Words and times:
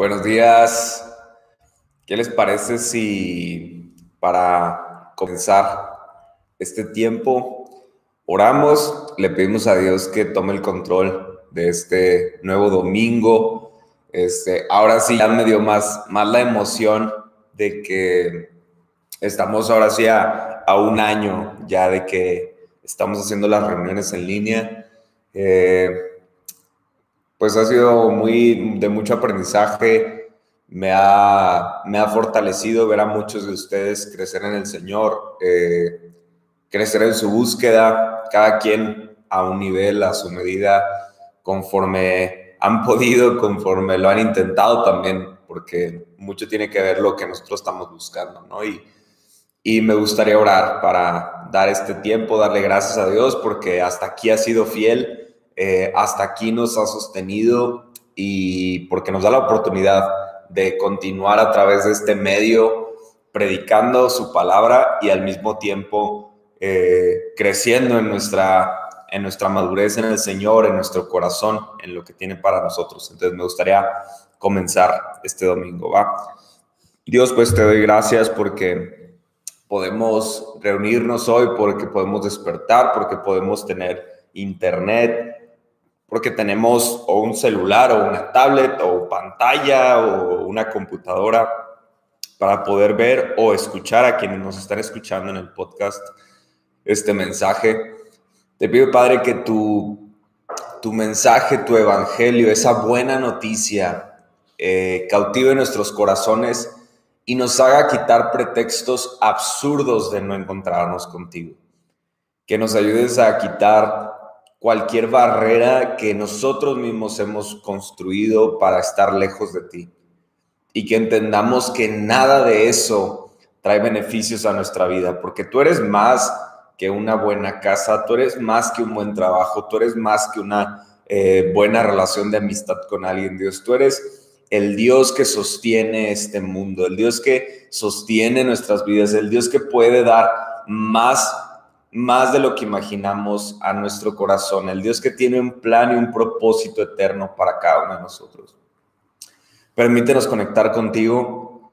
Buenos 0.00 0.24
días. 0.24 1.14
¿Qué 2.06 2.16
les 2.16 2.30
parece 2.30 2.78
si 2.78 3.94
para 4.18 5.12
comenzar 5.14 5.90
este 6.58 6.84
tiempo 6.84 7.66
oramos, 8.24 9.12
le 9.18 9.28
pedimos 9.28 9.66
a 9.66 9.76
Dios 9.76 10.08
que 10.08 10.24
tome 10.24 10.54
el 10.54 10.62
control 10.62 11.40
de 11.50 11.68
este 11.68 12.40
nuevo 12.42 12.70
domingo? 12.70 13.78
Este, 14.10 14.64
ahora 14.70 15.00
sí 15.00 15.18
ya 15.18 15.28
me 15.28 15.44
dio 15.44 15.60
más, 15.60 16.04
más 16.08 16.26
la 16.26 16.40
emoción 16.40 17.12
de 17.52 17.82
que 17.82 18.48
estamos 19.20 19.68
ahora 19.68 19.90
sí 19.90 20.06
a, 20.06 20.64
un 20.78 20.98
año 20.98 21.58
ya 21.66 21.90
de 21.90 22.06
que 22.06 22.68
estamos 22.82 23.18
haciendo 23.18 23.48
las 23.48 23.66
reuniones 23.66 24.14
en 24.14 24.26
línea. 24.26 24.90
Eh, 25.34 26.09
pues 27.40 27.56
ha 27.56 27.64
sido 27.64 28.10
muy 28.10 28.78
de 28.78 28.90
mucho 28.90 29.14
aprendizaje, 29.14 30.28
me 30.68 30.92
ha, 30.92 31.80
me 31.86 31.98
ha 31.98 32.06
fortalecido 32.08 32.86
ver 32.86 33.00
a 33.00 33.06
muchos 33.06 33.46
de 33.46 33.54
ustedes 33.54 34.12
crecer 34.14 34.44
en 34.44 34.56
el 34.56 34.66
Señor, 34.66 35.38
eh, 35.40 36.12
crecer 36.68 37.02
en 37.02 37.14
su 37.14 37.30
búsqueda, 37.30 38.24
cada 38.30 38.58
quien 38.58 39.16
a 39.30 39.44
un 39.44 39.58
nivel, 39.58 40.02
a 40.02 40.12
su 40.12 40.28
medida, 40.28 40.84
conforme 41.42 42.56
han 42.60 42.84
podido, 42.84 43.38
conforme 43.38 43.96
lo 43.96 44.10
han 44.10 44.18
intentado 44.18 44.84
también, 44.84 45.38
porque 45.48 46.08
mucho 46.18 46.46
tiene 46.46 46.68
que 46.68 46.82
ver 46.82 47.00
lo 47.00 47.16
que 47.16 47.26
nosotros 47.26 47.58
estamos 47.58 47.90
buscando, 47.90 48.42
¿no? 48.42 48.62
Y, 48.62 48.84
y 49.62 49.80
me 49.80 49.94
gustaría 49.94 50.38
orar 50.38 50.82
para 50.82 51.48
dar 51.50 51.70
este 51.70 51.94
tiempo, 51.94 52.36
darle 52.36 52.60
gracias 52.60 52.98
a 52.98 53.08
Dios, 53.08 53.34
porque 53.36 53.80
hasta 53.80 54.04
aquí 54.04 54.28
ha 54.28 54.36
sido 54.36 54.66
fiel 54.66 55.19
eh, 55.56 55.92
hasta 55.94 56.22
aquí 56.22 56.52
nos 56.52 56.78
ha 56.78 56.86
sostenido 56.86 57.90
y 58.14 58.80
porque 58.88 59.12
nos 59.12 59.22
da 59.22 59.30
la 59.30 59.38
oportunidad 59.38 60.08
de 60.48 60.76
continuar 60.78 61.38
a 61.38 61.52
través 61.52 61.84
de 61.84 61.92
este 61.92 62.14
medio 62.14 62.90
predicando 63.32 64.10
su 64.10 64.32
palabra 64.32 64.98
y 65.00 65.10
al 65.10 65.22
mismo 65.22 65.58
tiempo 65.58 66.34
eh, 66.58 67.32
creciendo 67.36 67.98
en 67.98 68.08
nuestra, 68.08 68.88
en 69.10 69.22
nuestra 69.22 69.48
madurez 69.48 69.96
en 69.96 70.04
el 70.06 70.18
Señor, 70.18 70.66
en 70.66 70.74
nuestro 70.74 71.08
corazón, 71.08 71.60
en 71.82 71.94
lo 71.94 72.04
que 72.04 72.12
tiene 72.12 72.36
para 72.36 72.62
nosotros. 72.62 73.08
Entonces 73.10 73.36
me 73.36 73.44
gustaría 73.44 73.88
comenzar 74.38 75.20
este 75.22 75.46
domingo, 75.46 75.90
¿va? 75.90 76.14
Dios, 77.06 77.32
pues 77.32 77.54
te 77.54 77.62
doy 77.62 77.80
gracias 77.82 78.28
porque 78.28 79.18
podemos 79.68 80.54
reunirnos 80.60 81.28
hoy, 81.28 81.48
porque 81.56 81.86
podemos 81.86 82.24
despertar, 82.24 82.92
porque 82.92 83.16
podemos 83.16 83.64
tener 83.64 84.04
internet, 84.32 85.39
porque 86.10 86.32
tenemos 86.32 87.04
o 87.06 87.20
un 87.22 87.34
celular 87.34 87.92
o 87.92 88.08
una 88.08 88.32
tablet 88.32 88.80
o 88.82 89.08
pantalla 89.08 90.00
o 90.00 90.44
una 90.44 90.68
computadora 90.68 91.48
para 92.36 92.64
poder 92.64 92.94
ver 92.94 93.34
o 93.38 93.54
escuchar 93.54 94.04
a 94.04 94.16
quienes 94.16 94.40
nos 94.40 94.58
están 94.58 94.80
escuchando 94.80 95.30
en 95.30 95.36
el 95.36 95.52
podcast 95.52 96.02
este 96.84 97.14
mensaje. 97.14 97.94
Te 98.58 98.68
pido, 98.68 98.90
Padre, 98.90 99.22
que 99.22 99.34
tu, 99.34 100.10
tu 100.82 100.92
mensaje, 100.92 101.58
tu 101.58 101.76
evangelio, 101.76 102.50
esa 102.50 102.72
buena 102.72 103.20
noticia, 103.20 104.18
eh, 104.58 105.06
cautive 105.08 105.54
nuestros 105.54 105.92
corazones 105.92 106.74
y 107.24 107.36
nos 107.36 107.60
haga 107.60 107.86
quitar 107.86 108.32
pretextos 108.32 109.16
absurdos 109.20 110.10
de 110.10 110.20
no 110.20 110.34
encontrarnos 110.34 111.06
contigo. 111.06 111.54
Que 112.46 112.58
nos 112.58 112.74
ayudes 112.74 113.16
a 113.18 113.38
quitar 113.38 114.09
cualquier 114.60 115.08
barrera 115.08 115.96
que 115.96 116.14
nosotros 116.14 116.76
mismos 116.76 117.18
hemos 117.18 117.56
construido 117.56 118.58
para 118.58 118.78
estar 118.78 119.14
lejos 119.14 119.52
de 119.52 119.62
ti. 119.62 119.90
Y 120.72 120.86
que 120.86 120.94
entendamos 120.94 121.70
que 121.70 121.88
nada 121.88 122.44
de 122.44 122.68
eso 122.68 123.32
trae 123.62 123.80
beneficios 123.80 124.46
a 124.46 124.52
nuestra 124.52 124.86
vida, 124.86 125.20
porque 125.20 125.44
tú 125.44 125.60
eres 125.60 125.80
más 125.80 126.32
que 126.78 126.90
una 126.90 127.16
buena 127.16 127.58
casa, 127.58 128.04
tú 128.06 128.14
eres 128.14 128.40
más 128.40 128.70
que 128.70 128.82
un 128.82 128.94
buen 128.94 129.14
trabajo, 129.14 129.66
tú 129.66 129.78
eres 129.78 129.96
más 129.96 130.30
que 130.32 130.40
una 130.40 130.86
eh, 131.06 131.50
buena 131.54 131.82
relación 131.82 132.30
de 132.30 132.36
amistad 132.36 132.76
con 132.88 133.04
alguien, 133.04 133.36
Dios. 133.36 133.64
Tú 133.64 133.74
eres 133.74 134.28
el 134.50 134.76
Dios 134.76 135.12
que 135.12 135.24
sostiene 135.24 136.12
este 136.12 136.40
mundo, 136.40 136.86
el 136.86 136.96
Dios 136.96 137.20
que 137.20 137.66
sostiene 137.70 138.44
nuestras 138.44 138.84
vidas, 138.84 139.14
el 139.14 139.30
Dios 139.30 139.48
que 139.48 139.60
puede 139.60 140.04
dar 140.04 140.30
más 140.66 141.34
más 141.92 142.32
de 142.32 142.38
lo 142.38 142.54
que 142.54 142.64
imaginamos 142.64 143.58
a 143.60 143.72
nuestro 143.72 144.14
corazón, 144.14 144.68
el 144.68 144.82
Dios 144.82 145.00
que 145.00 145.10
tiene 145.10 145.40
un 145.40 145.60
plan 145.60 145.92
y 145.92 145.96
un 145.96 146.12
propósito 146.12 146.82
eterno 146.82 147.34
para 147.36 147.58
cada 147.58 147.84
uno 147.84 147.96
de 147.96 148.02
nosotros. 148.02 148.56
Permítenos 149.74 150.26
conectar 150.26 150.72
contigo, 150.72 151.72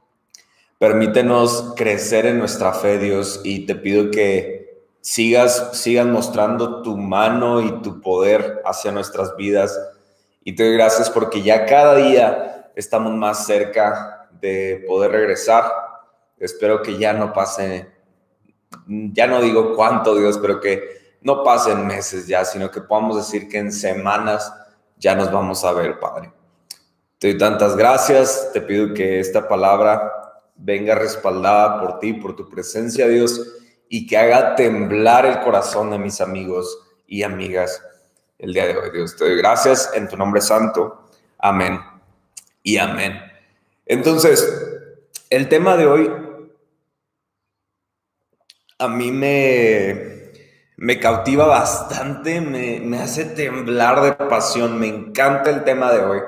permítenos 0.80 1.74
crecer 1.76 2.26
en 2.26 2.40
nuestra 2.40 2.74
fe, 2.74 2.98
Dios, 2.98 3.42
y 3.44 3.66
te 3.66 3.76
pido 3.76 4.10
que 4.10 4.86
sigas, 5.02 5.70
sigas 5.74 6.06
mostrando 6.08 6.82
tu 6.82 6.98
mano 6.98 7.62
y 7.62 7.82
tu 7.82 8.02
poder 8.02 8.62
hacia 8.66 8.92
nuestras 8.92 9.36
vidas. 9.36 9.80
Y 10.44 10.56
te 10.56 10.64
doy 10.64 10.74
gracias 10.74 11.10
porque 11.10 11.42
ya 11.42 11.66
cada 11.66 11.96
día 11.96 12.72
estamos 12.76 13.14
más 13.14 13.46
cerca 13.46 14.30
de 14.42 14.84
poder 14.88 15.12
regresar. 15.12 15.72
Espero 16.40 16.82
que 16.82 16.98
ya 16.98 17.14
no 17.14 17.34
pase 17.34 17.97
ya 18.88 19.28
no 19.28 19.42
digo 19.42 19.76
cuánto 19.76 20.16
Dios, 20.16 20.38
pero 20.38 20.60
que 20.60 21.18
no 21.22 21.44
pasen 21.44 21.86
meses 21.86 22.28
ya, 22.28 22.46
sino 22.46 22.72
que 22.72 22.82
podamos 22.82 23.18
decir 23.18 23.50
que 23.50 23.58
en 23.58 23.72
semanas 23.72 24.54
ya 24.98 25.16
nos 25.16 25.32
vamos 25.32 25.64
a 25.64 25.74
ver, 25.74 26.00
Padre. 26.00 26.32
Te 27.20 27.30
doy 27.30 27.38
tantas 27.38 27.76
gracias, 27.76 28.52
te 28.54 28.62
pido 28.62 28.94
que 28.94 29.20
esta 29.20 29.48
palabra 29.48 30.12
venga 30.56 30.96
respaldada 30.96 31.82
por 31.82 32.00
ti, 32.00 32.14
por 32.14 32.36
tu 32.36 32.48
presencia, 32.48 33.08
Dios, 33.08 33.56
y 33.90 34.06
que 34.06 34.18
haga 34.18 34.56
temblar 34.56 35.26
el 35.26 35.40
corazón 35.40 35.92
de 35.92 36.00
mis 36.00 36.22
amigos 36.22 36.80
y 37.08 37.24
amigas 37.24 37.82
el 38.38 38.54
día 38.54 38.68
de 38.68 38.78
hoy, 38.78 38.92
Dios. 38.92 39.16
Te 39.16 39.26
doy 39.26 39.38
gracias 39.38 39.92
en 39.96 40.08
tu 40.08 40.18
nombre 40.18 40.42
santo. 40.42 41.06
Amén 41.40 41.80
y 42.64 42.78
amén. 42.78 43.20
Entonces, 43.86 44.46
el 45.30 45.48
tema 45.50 45.78
de 45.78 45.86
hoy 45.86 46.12
a 48.80 48.88
mí 48.88 49.12
me, 49.12 50.32
me 50.78 51.00
cautiva 51.00 51.46
bastante, 51.48 52.42
me, 52.42 53.00
hace 53.00 53.26
temblar 53.26 54.02
de 54.02 54.14
pasión, 54.14 54.80
me 54.80 54.88
encanta 54.88 55.50
el 55.50 55.64
tema 55.64 55.92
de 55.92 56.00
hoy, 56.00 56.20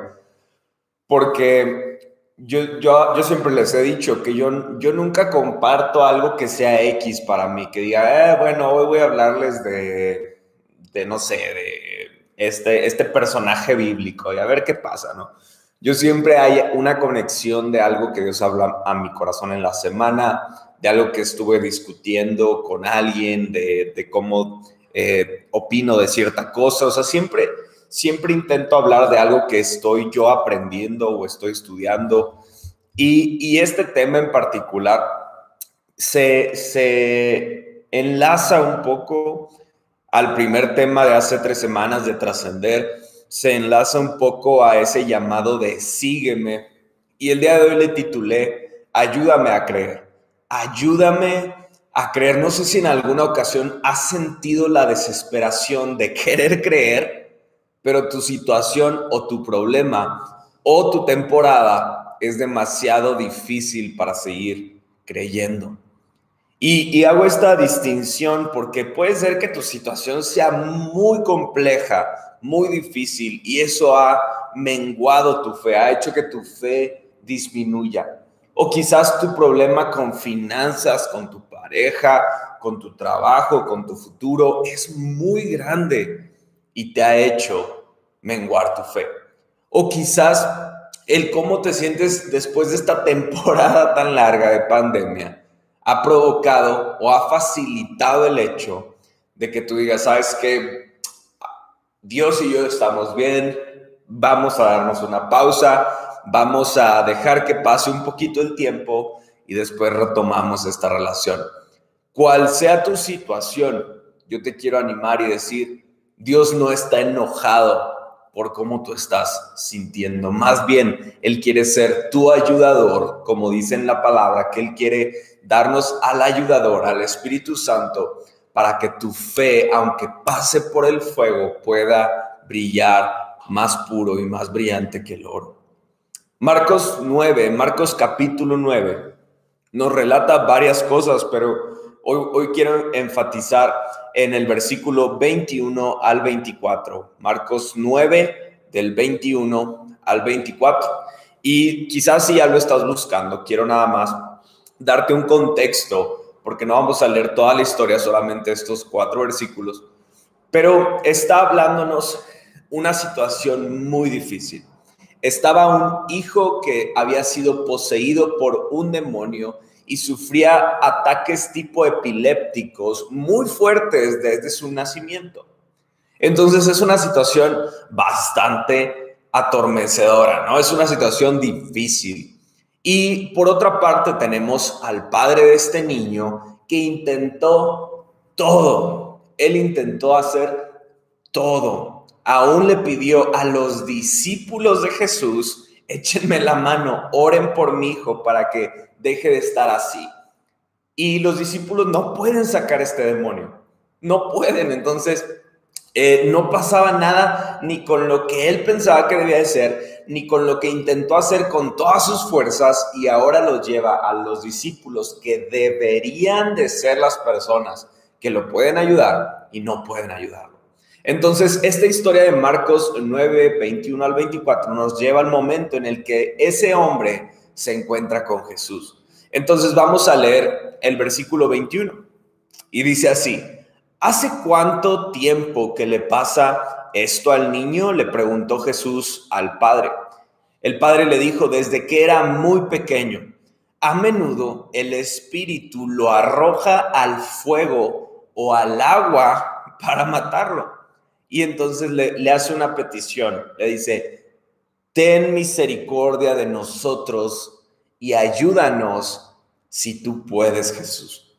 porque 1.08 2.00
yo, 2.38 2.80
yo, 2.80 3.16
yo 3.16 3.24
siempre 3.24 3.52
les 3.52 3.74
he 3.74 3.82
dicho 3.82 4.24
que 4.24 4.34
yo, 4.34 4.80
yo 4.80 4.94
nunca 4.94 5.30
comparto 5.30 6.06
algo 6.06 6.36
que 6.38 6.48
sea 6.48 6.82
X 6.82 7.22
para 7.22 7.48
mí, 7.48 7.70
que 7.72 7.82
diga, 7.82 8.34
eh, 8.34 8.38
bueno, 8.40 8.72
hoy 8.72 8.86
voy 8.86 9.00
a 9.00 9.06
hablarles 9.06 9.64
de, 9.64 10.42
de 10.94 11.06
no 11.06 11.20
sé, 11.20 11.36
de 11.36 11.90
este, 12.38 12.86
este 12.86 13.06
personaje 13.06 13.76
bíblico 13.76 14.34
y 14.34 14.40
a 14.40 14.46
ver 14.46 14.64
qué 14.64 14.74
pasa, 14.74 15.14
¿no? 15.14 15.32
Yo 15.82 15.94
siempre 15.94 16.38
hay 16.38 16.62
una 16.74 17.00
conexión 17.00 17.72
de 17.72 17.80
algo 17.80 18.12
que 18.12 18.22
Dios 18.22 18.42
habla 18.42 18.82
a 18.86 18.94
mi 18.96 19.14
corazón 19.14 19.54
en 19.54 19.62
la 19.62 19.74
semana, 19.74 20.69
de 20.82 20.90
algo 20.90 21.12
que 21.12 21.22
estuve 21.22 21.60
discutiendo 21.60 22.64
con 22.64 22.86
alguien, 22.86 23.52
de, 23.52 24.08
cómo 24.10 24.64
eh, 24.94 25.48
opino 25.52 25.98
de 25.98 26.08
cierta 26.08 26.52
cosa. 26.52 26.88
O 26.88 26.92
sea, 26.92 27.04
siempre, 27.04 27.50
siempre 27.90 28.34
intento 28.34 28.78
hablar 28.78 29.10
de 29.10 29.18
algo 29.18 29.46
que 29.48 29.60
estoy 29.60 30.10
yo 30.12 30.30
aprendiendo 30.30 31.10
o 31.10 31.26
estoy 31.26 31.52
estudiando. 31.52 32.40
Y, 32.96 33.60
este 33.60 33.86
tema 33.86 34.20
en 34.20 34.32
particular 34.32 35.02
se, 35.96 36.56
se 36.56 37.86
enlaza 37.92 38.62
un 38.62 38.82
poco 38.82 39.50
al 40.12 40.34
primer 40.34 40.76
tema 40.76 41.06
de 41.06 41.14
hace 41.14 41.38
tres 41.40 41.60
semanas 41.60 42.06
de 42.06 42.14
trascender, 42.14 43.00
se 43.28 43.56
enlaza 43.56 44.00
un 44.00 44.18
poco 44.18 44.66
a 44.66 44.80
ese 44.80 45.06
llamado 45.06 45.58
de 45.58 45.80
sígueme. 45.80 46.68
Y 47.18 47.32
el 47.32 47.42
día 47.42 47.60
de 47.60 47.70
hoy 47.70 47.76
le 47.76 47.90
titulé 47.90 48.88
Ayúdame 48.92 49.52
a 49.52 49.66
creer 49.66 50.09
ayúdame 50.50 51.56
a 51.94 52.12
creer. 52.12 52.40
No 52.40 52.52
sé 52.52 52.66
si 52.66 52.80
en 52.80 52.88
alguna 52.88 53.24
ocasión 53.24 53.80
has 53.84 54.10
sentido 54.10 54.68
la 54.68 54.86
desesperación 54.86 55.98
de 55.98 56.14
querer 56.26 56.62
creer, 56.62 57.40
pero 57.82 58.10
tu 58.10 58.22
situación 58.22 59.00
o 59.12 59.28
tu 59.28 59.44
problema 59.44 60.48
o 60.64 60.90
tu 60.90 61.06
temporada 61.06 62.18
es 62.20 62.38
demasiado 62.38 63.16
difícil 63.16 63.96
para 63.96 64.14
seguir 64.14 64.82
creyendo. 65.06 65.78
Y, 66.62 67.06
hago 67.06 67.24
esta 67.24 67.56
distinción 67.56 68.50
porque 68.54 68.84
puede 68.84 69.16
ser 69.16 69.40
que 69.40 69.48
tu 69.48 69.62
situación 69.62 70.24
sea 70.24 70.52
muy 70.52 71.24
compleja, 71.24 72.06
muy 72.42 72.68
difícil, 72.68 73.42
y 73.46 73.62
eso 73.62 73.98
ha 73.98 74.20
menguado 74.56 75.42
tu 75.42 75.54
fe, 75.54 75.78
ha 75.78 75.92
hecho 75.92 76.14
que 76.14 76.24
tu 76.24 76.44
fe 76.44 77.12
disminuya. 77.22 78.19
O 78.62 78.70
quizás 78.70 79.22
tu 79.22 79.34
problema 79.34 79.90
con 79.90 80.14
finanzas, 80.14 81.08
con 81.08 81.30
tu 81.30 81.48
pareja, 81.48 82.58
con 82.60 82.78
tu 82.78 82.94
trabajo, 82.94 83.66
con 83.66 83.88
tu 83.88 83.96
futuro 83.96 84.64
es 84.66 84.98
muy 84.98 85.54
grande 85.54 86.34
y 86.74 86.94
te 86.94 87.02
ha 87.02 87.16
hecho 87.16 87.96
menguar 88.22 88.74
tu 88.76 88.84
fe. 88.84 89.08
O 89.70 89.88
quizás 89.88 90.46
el 91.08 91.32
cómo 91.32 91.62
te 91.62 91.72
sientes 91.72 92.30
después 92.34 92.72
de 92.72 92.76
esta 92.76 93.04
temporada 93.06 93.96
tan 93.96 94.14
larga 94.14 94.50
de 94.50 94.60
pandemia 94.62 95.42
ha 95.86 96.04
provocado 96.04 96.98
o 97.00 97.10
ha 97.10 97.30
facilitado 97.30 98.26
el 98.26 98.40
hecho 98.40 98.98
de 99.36 99.52
que 99.52 99.62
tú 99.62 99.78
digas, 99.78 100.04
sabes 100.04 100.36
que 100.36 101.00
Dios 102.02 102.42
y 102.42 102.52
yo 102.52 102.66
estamos 102.66 103.16
bien, 103.16 103.58
vamos 104.06 104.60
a 104.60 104.66
darnos 104.66 105.02
una 105.02 105.30
pausa, 105.30 106.09
vamos 106.26 106.78
a 106.78 107.04
dejar 107.04 107.46
que 107.46 107.56
pase 107.56 107.90
un 107.90 108.04
poquito 108.04 108.42
el 108.42 108.56
tiempo 108.56 109.22
y 109.48 109.56
después 109.56 109.92
retomamos 109.92 110.66
esta 110.66 110.90
relación. 110.90 111.42
Cual 112.12 112.50
sea 112.50 112.84
tu 112.84 112.98
situación, 112.98 113.84
yo 114.28 114.42
te 114.42 114.56
quiero 114.56 114.78
animar 114.78 115.22
y 115.22 115.28
decir, 115.28 115.86
Dios 116.18 116.54
no 116.54 116.72
está 116.72 117.00
enojado 117.00 118.00
por 118.34 118.54
cómo 118.54 118.84
tú 118.84 118.94
estás 118.94 119.54
sintiendo. 119.56 120.32
Más 120.32 120.66
bien, 120.66 121.18
Él 121.22 121.40
quiere 121.42 121.66
ser 121.66 122.10
tu 122.10 122.32
ayudador, 122.32 123.24
como 123.26 123.50
dice 123.50 123.76
en 123.76 123.88
la 123.88 124.02
palabra, 124.02 124.50
que 124.52 124.60
Él 124.60 124.76
quiere 124.76 125.14
darnos 125.44 125.98
al 126.02 126.22
ayudador, 126.22 126.86
al 126.86 127.02
Espíritu 127.02 127.56
Santo, 127.56 128.20
para 128.54 128.78
que 128.78 128.90
tu 128.90 129.12
fe, 129.12 129.70
aunque 129.74 130.08
pase 130.26 130.62
por 130.62 130.86
el 130.86 131.02
fuego, 131.02 131.58
pueda 131.64 132.42
brillar 132.48 133.38
más 133.50 133.78
puro 133.88 134.20
y 134.20 134.26
más 134.26 134.52
brillante 134.52 135.04
que 135.04 135.16
el 135.16 135.26
oro. 135.26 135.59
Marcos 136.42 137.00
9, 137.02 137.50
Marcos 137.50 137.94
capítulo 137.94 138.56
9, 138.56 139.14
nos 139.74 139.92
relata 139.92 140.46
varias 140.46 140.82
cosas, 140.84 141.26
pero 141.26 141.54
hoy, 142.02 142.28
hoy 142.32 142.48
quiero 142.54 142.94
enfatizar 142.94 143.76
en 144.14 144.34
el 144.34 144.48
versículo 144.48 145.18
21 145.18 146.02
al 146.02 146.22
24. 146.22 147.16
Marcos 147.20 147.74
9, 147.76 148.62
del 148.72 148.96
21 148.96 149.98
al 150.02 150.22
24. 150.22 150.90
Y 151.42 151.90
quizás 151.90 152.28
si 152.28 152.36
ya 152.36 152.48
lo 152.48 152.58
estás 152.58 152.88
buscando, 152.88 153.44
quiero 153.44 153.66
nada 153.66 153.88
más 153.88 154.16
darte 154.78 155.14
un 155.14 155.24
contexto, 155.24 156.36
porque 156.42 156.66
no 156.66 156.76
vamos 156.76 157.02
a 157.02 157.10
leer 157.10 157.36
toda 157.36 157.54
la 157.54 157.64
historia, 157.64 158.00
solamente 158.00 158.54
estos 158.54 158.86
cuatro 158.86 159.24
versículos, 159.24 159.84
pero 160.50 161.02
está 161.04 161.50
hablándonos 161.50 162.24
una 162.70 162.94
situación 162.94 163.90
muy 163.90 164.10
difícil. 164.10 164.69
Estaba 165.22 165.76
un 165.76 166.16
hijo 166.16 166.62
que 166.62 166.94
había 166.96 167.24
sido 167.24 167.66
poseído 167.66 168.38
por 168.38 168.70
un 168.72 168.92
demonio 168.92 169.60
y 169.86 169.98
sufría 169.98 170.78
ataques 170.82 171.52
tipo 171.52 171.86
epilépticos 171.86 173.08
muy 173.10 173.48
fuertes 173.48 174.22
desde 174.22 174.50
su 174.50 174.72
nacimiento. 174.72 175.46
Entonces 176.20 176.68
es 176.68 176.82
una 176.82 176.98
situación 176.98 177.58
bastante 177.90 179.18
atormecedora, 179.32 180.46
¿no? 180.46 180.60
Es 180.60 180.72
una 180.72 180.86
situación 180.86 181.40
difícil. 181.40 182.40
Y 182.84 183.28
por 183.34 183.50
otra 183.50 183.80
parte 183.80 184.14
tenemos 184.14 184.80
al 184.84 185.10
padre 185.10 185.46
de 185.46 185.54
este 185.56 185.82
niño 185.84 186.62
que 186.68 186.78
intentó 186.78 188.14
todo. 188.36 189.34
Él 189.38 189.56
intentó 189.56 190.16
hacer 190.16 190.72
todo. 191.32 191.99
Aún 192.32 192.68
le 192.68 192.78
pidió 192.78 193.36
a 193.36 193.44
los 193.44 193.88
discípulos 193.88 194.84
de 194.84 194.90
Jesús, 194.92 195.68
échenme 195.88 196.40
la 196.40 196.54
mano, 196.54 197.10
oren 197.12 197.56
por 197.56 197.74
mi 197.76 197.90
hijo 197.90 198.22
para 198.22 198.52
que 198.52 198.92
deje 199.00 199.30
de 199.30 199.40
estar 199.40 199.68
así. 199.68 200.08
Y 200.96 201.18
los 201.22 201.40
discípulos 201.40 201.88
no 201.88 202.14
pueden 202.14 202.46
sacar 202.46 202.84
este 202.84 203.04
demonio, 203.04 203.60
no 204.00 204.30
pueden. 204.32 204.72
Entonces, 204.72 205.26
eh, 205.96 206.30
no 206.32 206.52
pasaba 206.52 206.92
nada 206.92 207.62
ni 207.64 207.84
con 207.84 208.08
lo 208.08 208.28
que 208.28 208.48
él 208.48 208.64
pensaba 208.64 209.08
que 209.08 209.16
debía 209.16 209.38
de 209.38 209.46
ser, 209.46 210.04
ni 210.08 210.28
con 210.28 210.46
lo 210.46 210.60
que 210.60 210.70
intentó 210.70 211.18
hacer 211.18 211.50
con 211.50 211.76
todas 211.76 212.06
sus 212.06 212.30
fuerzas 212.30 212.92
y 212.94 213.08
ahora 213.08 213.40
lo 213.40 213.60
lleva 213.64 214.08
a 214.08 214.14
los 214.14 214.44
discípulos 214.44 215.20
que 215.24 215.50
deberían 215.52 216.54
de 216.54 216.70
ser 216.70 217.00
las 217.00 217.18
personas 217.18 217.88
que 218.20 218.30
lo 218.30 218.48
pueden 218.50 218.78
ayudar 218.78 219.50
y 219.52 219.62
no 219.62 219.84
pueden 219.84 220.12
ayudarlo. 220.12 220.59
Entonces, 221.10 221.60
esta 221.64 221.88
historia 221.88 222.22
de 222.22 222.34
Marcos 222.34 222.94
9, 222.96 223.58
21 223.58 224.06
al 224.06 224.14
24 224.14 224.76
nos 224.76 225.00
lleva 225.00 225.22
al 225.22 225.26
momento 225.26 225.76
en 225.76 225.88
el 225.88 226.04
que 226.04 226.36
ese 226.38 226.76
hombre 226.76 227.32
se 227.56 227.74
encuentra 227.74 228.24
con 228.24 228.46
Jesús. 228.46 229.04
Entonces 229.32 229.74
vamos 229.74 230.08
a 230.08 230.16
leer 230.16 230.78
el 230.84 230.98
versículo 230.98 231.48
21 231.48 232.06
y 232.70 232.84
dice 232.84 233.10
así, 233.10 233.44
¿hace 234.00 234.30
cuánto 234.44 235.10
tiempo 235.12 235.74
que 235.74 235.88
le 235.88 236.00
pasa 236.00 236.92
esto 236.94 237.32
al 237.32 237.52
niño? 237.52 237.92
Le 237.92 238.06
preguntó 238.06 238.60
Jesús 238.60 239.26
al 239.32 239.58
padre. 239.58 239.90
El 240.62 240.78
padre 240.78 241.06
le 241.06 241.18
dijo, 241.18 241.48
desde 241.48 241.88
que 241.88 242.04
era 242.04 242.22
muy 242.22 242.68
pequeño, 242.70 243.34
a 243.82 243.96
menudo 243.96 244.70
el 244.74 244.94
espíritu 244.94 245.88
lo 245.88 246.12
arroja 246.12 246.78
al 246.78 247.20
fuego 247.20 248.28
o 248.36 248.54
al 248.54 248.80
agua 248.80 249.76
para 249.80 250.06
matarlo. 250.06 250.79
Y 251.30 251.44
entonces 251.44 251.92
le, 251.92 252.32
hace 252.32 252.56
una 252.56 252.76
petición, 252.76 253.44
le 253.60 253.68
dice, 253.68 254.26
ten 254.94 255.36
misericordia 255.36 256.34
de 256.34 256.48
nosotros 256.48 257.68
y 258.00 258.14
ayúdanos 258.14 259.36
si 259.70 260.02
tú 260.02 260.26
puedes, 260.26 260.74
Jesús. 260.74 261.38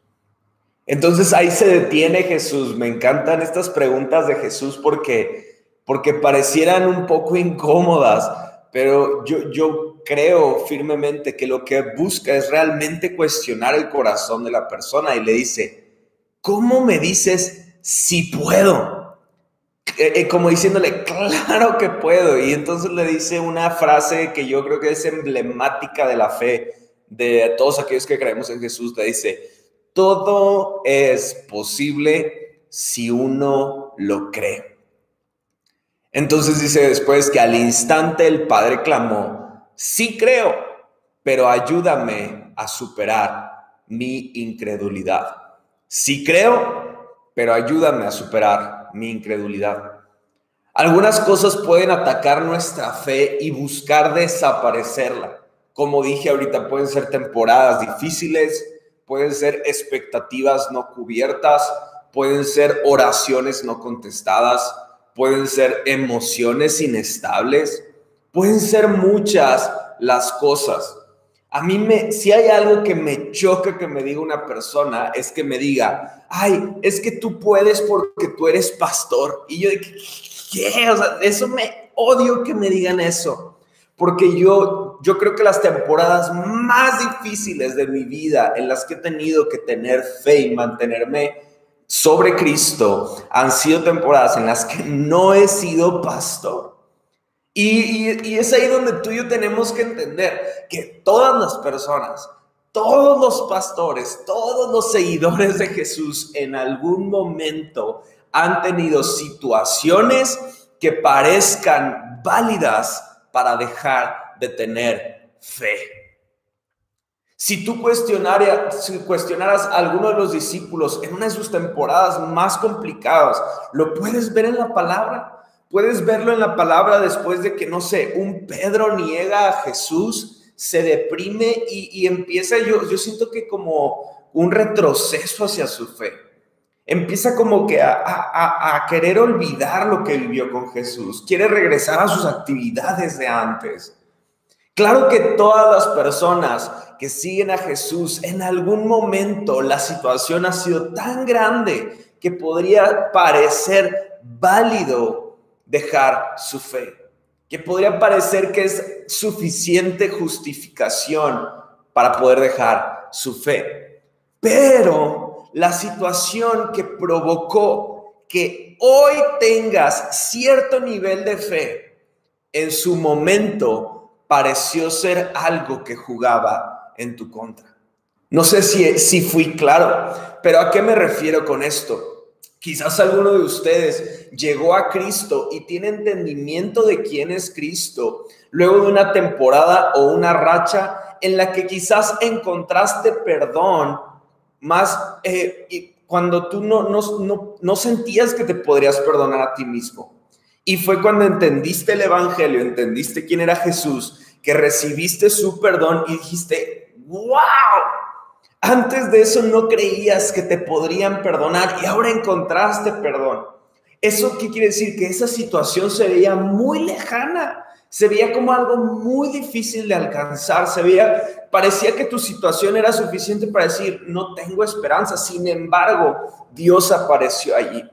Entonces 0.86 1.32
ahí 1.32 1.50
se 1.50 1.66
detiene 1.66 2.22
Jesús. 2.22 2.76
Me 2.76 2.86
encantan 2.86 3.42
estas 3.42 3.68
preguntas 3.68 4.28
de 4.28 4.36
Jesús 4.36 4.78
porque, 4.80 5.64
porque 5.84 6.14
parecieran 6.14 6.86
un 6.86 7.06
poco 7.06 7.34
incómodas, 7.34 8.30
pero 8.72 9.24
yo, 9.24 9.50
yo 9.50 10.02
creo 10.04 10.66
firmemente 10.66 11.36
que 11.36 11.48
lo 11.48 11.64
que 11.64 11.82
busca 11.96 12.34
es 12.36 12.48
realmente 12.48 13.16
cuestionar 13.16 13.74
el 13.74 13.88
corazón 13.88 14.44
de 14.44 14.52
la 14.52 14.68
persona 14.68 15.16
y 15.16 15.24
le 15.24 15.32
dice, 15.32 15.84
¿cómo 16.40 16.84
me 16.84 17.00
dices 17.00 17.74
si 17.80 18.30
puedo? 18.30 18.99
Eh, 19.98 20.12
eh, 20.16 20.28
como 20.28 20.48
diciéndole, 20.48 21.04
claro 21.04 21.76
que 21.78 21.90
puedo. 21.90 22.38
Y 22.38 22.52
entonces 22.52 22.90
le 22.90 23.04
dice 23.04 23.38
una 23.38 23.70
frase 23.70 24.32
que 24.32 24.46
yo 24.46 24.64
creo 24.64 24.80
que 24.80 24.92
es 24.92 25.04
emblemática 25.04 26.06
de 26.06 26.16
la 26.16 26.30
fe 26.30 26.74
de 27.08 27.54
todos 27.58 27.78
aquellos 27.78 28.06
que 28.06 28.18
creemos 28.18 28.48
en 28.50 28.60
Jesús. 28.60 28.96
Le 28.96 29.04
dice, 29.04 29.50
todo 29.92 30.80
es 30.84 31.34
posible 31.48 32.64
si 32.70 33.10
uno 33.10 33.94
lo 33.98 34.30
cree. 34.30 34.78
Entonces 36.12 36.60
dice 36.60 36.88
después 36.88 37.30
que 37.30 37.40
al 37.40 37.54
instante 37.54 38.26
el 38.26 38.46
Padre 38.46 38.82
clamó, 38.82 39.70
sí 39.74 40.16
creo, 40.16 40.54
pero 41.22 41.48
ayúdame 41.48 42.52
a 42.56 42.66
superar 42.66 43.50
mi 43.86 44.32
incredulidad. 44.34 45.36
Sí 45.86 46.24
creo, 46.24 47.30
pero 47.34 47.52
ayúdame 47.52 48.06
a 48.06 48.10
superar 48.10 48.79
mi 48.94 49.10
incredulidad. 49.10 50.00
Algunas 50.72 51.20
cosas 51.20 51.56
pueden 51.56 51.90
atacar 51.90 52.42
nuestra 52.42 52.92
fe 52.92 53.38
y 53.40 53.50
buscar 53.50 54.14
desaparecerla. 54.14 55.40
Como 55.72 56.02
dije 56.02 56.30
ahorita, 56.30 56.68
pueden 56.68 56.86
ser 56.86 57.10
temporadas 57.10 57.80
difíciles, 57.80 58.64
pueden 59.04 59.34
ser 59.34 59.62
expectativas 59.66 60.70
no 60.70 60.90
cubiertas, 60.90 61.72
pueden 62.12 62.44
ser 62.44 62.82
oraciones 62.84 63.64
no 63.64 63.80
contestadas, 63.80 64.74
pueden 65.14 65.46
ser 65.46 65.82
emociones 65.86 66.80
inestables, 66.80 67.84
pueden 68.32 68.60
ser 68.60 68.88
muchas 68.88 69.70
las 69.98 70.32
cosas. 70.32 70.96
A 71.52 71.62
mí 71.62 71.78
me, 71.78 72.12
si 72.12 72.30
hay 72.30 72.48
algo 72.48 72.84
que 72.84 72.94
me 72.94 73.32
choca 73.32 73.76
que 73.76 73.88
me 73.88 74.04
diga 74.04 74.20
una 74.20 74.46
persona, 74.46 75.10
es 75.14 75.32
que 75.32 75.42
me 75.42 75.58
diga, 75.58 76.26
ay, 76.28 76.76
es 76.82 77.00
que 77.00 77.12
tú 77.12 77.40
puedes 77.40 77.80
porque 77.82 78.28
tú 78.28 78.46
eres 78.46 78.70
pastor. 78.70 79.46
Y 79.48 79.58
yo 79.58 79.70
¿qué? 80.52 80.90
O 80.90 80.96
sea, 80.96 81.18
eso 81.22 81.48
me 81.48 81.90
odio 81.96 82.44
que 82.44 82.54
me 82.54 82.70
digan 82.70 83.00
eso. 83.00 83.58
Porque 83.96 84.38
yo, 84.38 84.98
yo 85.02 85.18
creo 85.18 85.34
que 85.34 85.42
las 85.42 85.60
temporadas 85.60 86.32
más 86.32 87.00
difíciles 87.00 87.76
de 87.76 87.86
mi 87.86 88.04
vida 88.04 88.54
en 88.56 88.68
las 88.68 88.84
que 88.84 88.94
he 88.94 88.98
tenido 88.98 89.48
que 89.48 89.58
tener 89.58 90.02
fe 90.22 90.40
y 90.40 90.54
mantenerme 90.54 91.34
sobre 91.86 92.36
Cristo 92.36 93.26
han 93.28 93.50
sido 93.50 93.82
temporadas 93.82 94.36
en 94.36 94.46
las 94.46 94.64
que 94.64 94.84
no 94.84 95.34
he 95.34 95.48
sido 95.48 96.00
pastor. 96.00 96.78
Y, 97.52 98.08
es 98.38 98.52
ahí 98.52 98.68
donde 98.68 98.92
tú 99.02 99.10
y 99.10 99.16
yo 99.16 99.28
tenemos 99.28 99.72
que 99.72 99.82
entender 99.82 100.59
que 100.70 101.02
todas 101.04 101.38
las 101.38 101.58
personas, 101.58 102.30
todos 102.72 103.20
los 103.20 103.50
pastores, 103.50 104.20
todos 104.24 104.70
los 104.70 104.92
seguidores 104.92 105.58
de 105.58 105.66
Jesús 105.66 106.30
en 106.34 106.54
algún 106.54 107.10
momento 107.10 108.04
han 108.32 108.62
tenido 108.62 109.02
situaciones 109.02 110.38
que 110.78 110.92
parezcan 110.92 112.22
válidas 112.24 113.04
para 113.32 113.56
dejar 113.56 114.36
de 114.40 114.48
tener 114.48 115.32
fe. 115.40 115.76
Si 117.36 117.64
tú 117.64 117.80
cuestionaras, 117.80 118.84
si 118.84 118.98
cuestionaras 118.98 119.66
a 119.66 119.76
alguno 119.76 120.08
de 120.08 120.14
los 120.14 120.32
discípulos 120.32 121.00
en 121.02 121.14
una 121.14 121.24
de 121.24 121.30
sus 121.30 121.50
temporadas 121.50 122.20
más 122.28 122.58
complicadas, 122.58 123.42
lo 123.72 123.94
puedes 123.94 124.32
ver 124.32 124.44
en 124.44 124.58
la 124.58 124.72
palabra. 124.72 125.40
Puedes 125.70 126.04
verlo 126.04 126.32
en 126.32 126.40
la 126.40 126.56
palabra 126.56 127.00
después 127.00 127.42
de 127.42 127.54
que, 127.54 127.64
no 127.64 127.80
sé, 127.80 128.14
un 128.16 128.46
Pedro 128.46 128.96
niega 128.96 129.48
a 129.48 129.62
Jesús, 129.62 130.39
se 130.60 130.82
deprime 130.82 131.64
y, 131.70 132.06
empieza, 132.06 132.58
yo, 132.58 132.86
yo 132.86 132.98
siento 132.98 133.30
que 133.30 133.48
como 133.48 134.28
un 134.34 134.50
retroceso 134.50 135.46
hacia 135.46 135.66
su 135.66 135.86
fe. 135.86 136.12
Empieza 136.84 137.34
como 137.34 137.66
que 137.66 137.80
a, 137.80 138.02
a, 138.04 138.84
querer 138.86 139.18
olvidar 139.18 139.86
lo 139.86 140.04
que 140.04 140.18
vivió 140.18 140.52
con 140.52 140.70
Jesús, 140.70 141.24
quiere 141.26 141.48
regresar 141.48 141.98
a 142.00 142.08
sus 142.08 142.26
actividades 142.26 143.18
de 143.18 143.26
antes. 143.26 143.96
Claro 144.74 145.08
que 145.08 145.20
todas 145.38 145.74
las 145.74 145.96
personas 145.96 146.70
que 146.98 147.08
siguen 147.08 147.50
a 147.50 147.56
Jesús, 147.56 148.22
en 148.22 148.42
algún 148.42 148.86
momento 148.86 149.62
la 149.62 149.78
situación 149.78 150.44
ha 150.44 150.52
sido 150.52 150.92
tan 150.92 151.24
grande 151.24 152.16
que 152.20 152.32
podría 152.32 153.10
parecer 153.12 154.20
válido 154.22 155.38
dejar 155.64 156.34
su 156.36 156.60
fe, 156.60 156.99
que 157.50 157.58
podría 157.58 157.98
parecer 157.98 158.52
que 158.52 158.64
es 158.64 159.02
suficiente 159.08 160.08
justificación 160.08 161.48
para 161.92 162.12
poder 162.12 162.38
dejar 162.38 163.08
su 163.10 163.34
fe. 163.34 164.04
Pero 164.38 165.50
la 165.52 165.72
situación 165.72 166.70
que 166.72 166.84
provocó 166.84 168.24
que 168.28 168.76
hoy 168.78 169.16
tengas 169.40 170.30
cierto 170.30 170.78
nivel 170.78 171.24
de 171.24 171.36
fe, 171.36 171.98
en 172.52 172.70
su 172.70 172.94
momento 172.94 174.22
pareció 174.28 174.88
ser 174.88 175.32
algo 175.34 175.82
que 175.82 175.96
jugaba 175.96 176.92
en 176.96 177.16
tu 177.16 177.32
contra. 177.32 177.76
No 178.30 178.44
sé 178.44 178.62
si, 178.62 178.96
si 179.00 179.22
fui 179.22 179.56
claro, 179.56 180.14
pero 180.40 180.60
¿a 180.60 180.70
qué 180.70 180.82
me 180.82 180.94
refiero 180.94 181.44
con 181.44 181.64
esto? 181.64 182.09
Quizás 182.60 183.00
alguno 183.00 183.32
de 183.32 183.40
ustedes 183.40 184.30
llegó 184.32 184.74
a 184.74 184.90
Cristo 184.90 185.48
y 185.50 185.62
tiene 185.62 185.88
entendimiento 185.88 186.82
de 186.82 187.02
quién 187.02 187.30
es 187.30 187.50
Cristo 187.54 188.26
luego 188.50 188.82
de 188.82 188.92
una 188.92 189.12
temporada 189.12 189.92
o 189.94 190.12
una 190.12 190.34
racha 190.34 191.16
en 191.22 191.38
la 191.38 191.52
que 191.52 191.66
quizás 191.66 192.18
encontraste 192.20 193.12
perdón 193.12 193.98
más 194.60 194.98
eh, 195.24 195.96
cuando 196.06 196.50
tú 196.50 196.62
no, 196.62 196.90
no, 196.90 197.56
no 197.58 197.76
sentías 197.76 198.34
que 198.34 198.44
te 198.44 198.54
podrías 198.54 198.98
perdonar 198.98 199.40
a 199.40 199.54
ti 199.54 199.64
mismo. 199.64 200.20
Y 200.62 200.76
fue 200.76 201.00
cuando 201.00 201.24
entendiste 201.24 201.94
el 201.94 202.02
Evangelio, 202.02 202.60
entendiste 202.60 203.24
quién 203.24 203.40
era 203.40 203.56
Jesús, 203.56 204.36
que 204.42 204.52
recibiste 204.52 205.30
su 205.30 205.60
perdón 205.60 206.04
y 206.08 206.12
dijiste, 206.12 206.94
wow, 207.06 207.38
antes 208.60 209.10
de 209.10 209.22
eso 209.22 209.42
no 209.42 209.68
creías 209.68 210.32
que 210.32 210.42
te 210.42 210.58
podrían 210.58 211.22
perdonar 211.22 211.78
y 211.82 211.86
ahora 211.86 212.10
encontraste 212.10 212.92
perdón. 212.92 213.46
¿Eso 214.00 214.38
qué 214.38 214.48
quiere 214.50 214.68
decir? 214.68 214.96
Que 214.96 215.06
esa 215.06 215.26
situación 215.26 215.90
se 215.90 216.08
veía 216.08 216.34
muy 216.34 216.80
lejana, 216.80 217.66
se 217.88 218.08
veía 218.08 218.32
como 218.32 218.52
algo 218.52 218.76
muy 218.76 219.28
difícil 219.28 219.88
de 219.88 219.94
alcanzar, 219.94 220.66
se 220.68 220.82
veía, 220.82 221.48
parecía 221.50 221.94
que 221.94 222.04
tu 222.04 222.18
situación 222.18 222.76
era 222.76 222.92
suficiente 222.92 223.46
para 223.46 223.66
decir, 223.66 224.02
no 224.06 224.34
tengo 224.34 224.64
esperanza. 224.64 225.18
Sin 225.18 225.46
embargo, 225.46 226.16
Dios 226.52 226.90
apareció 226.92 227.54
allí. 227.54 227.84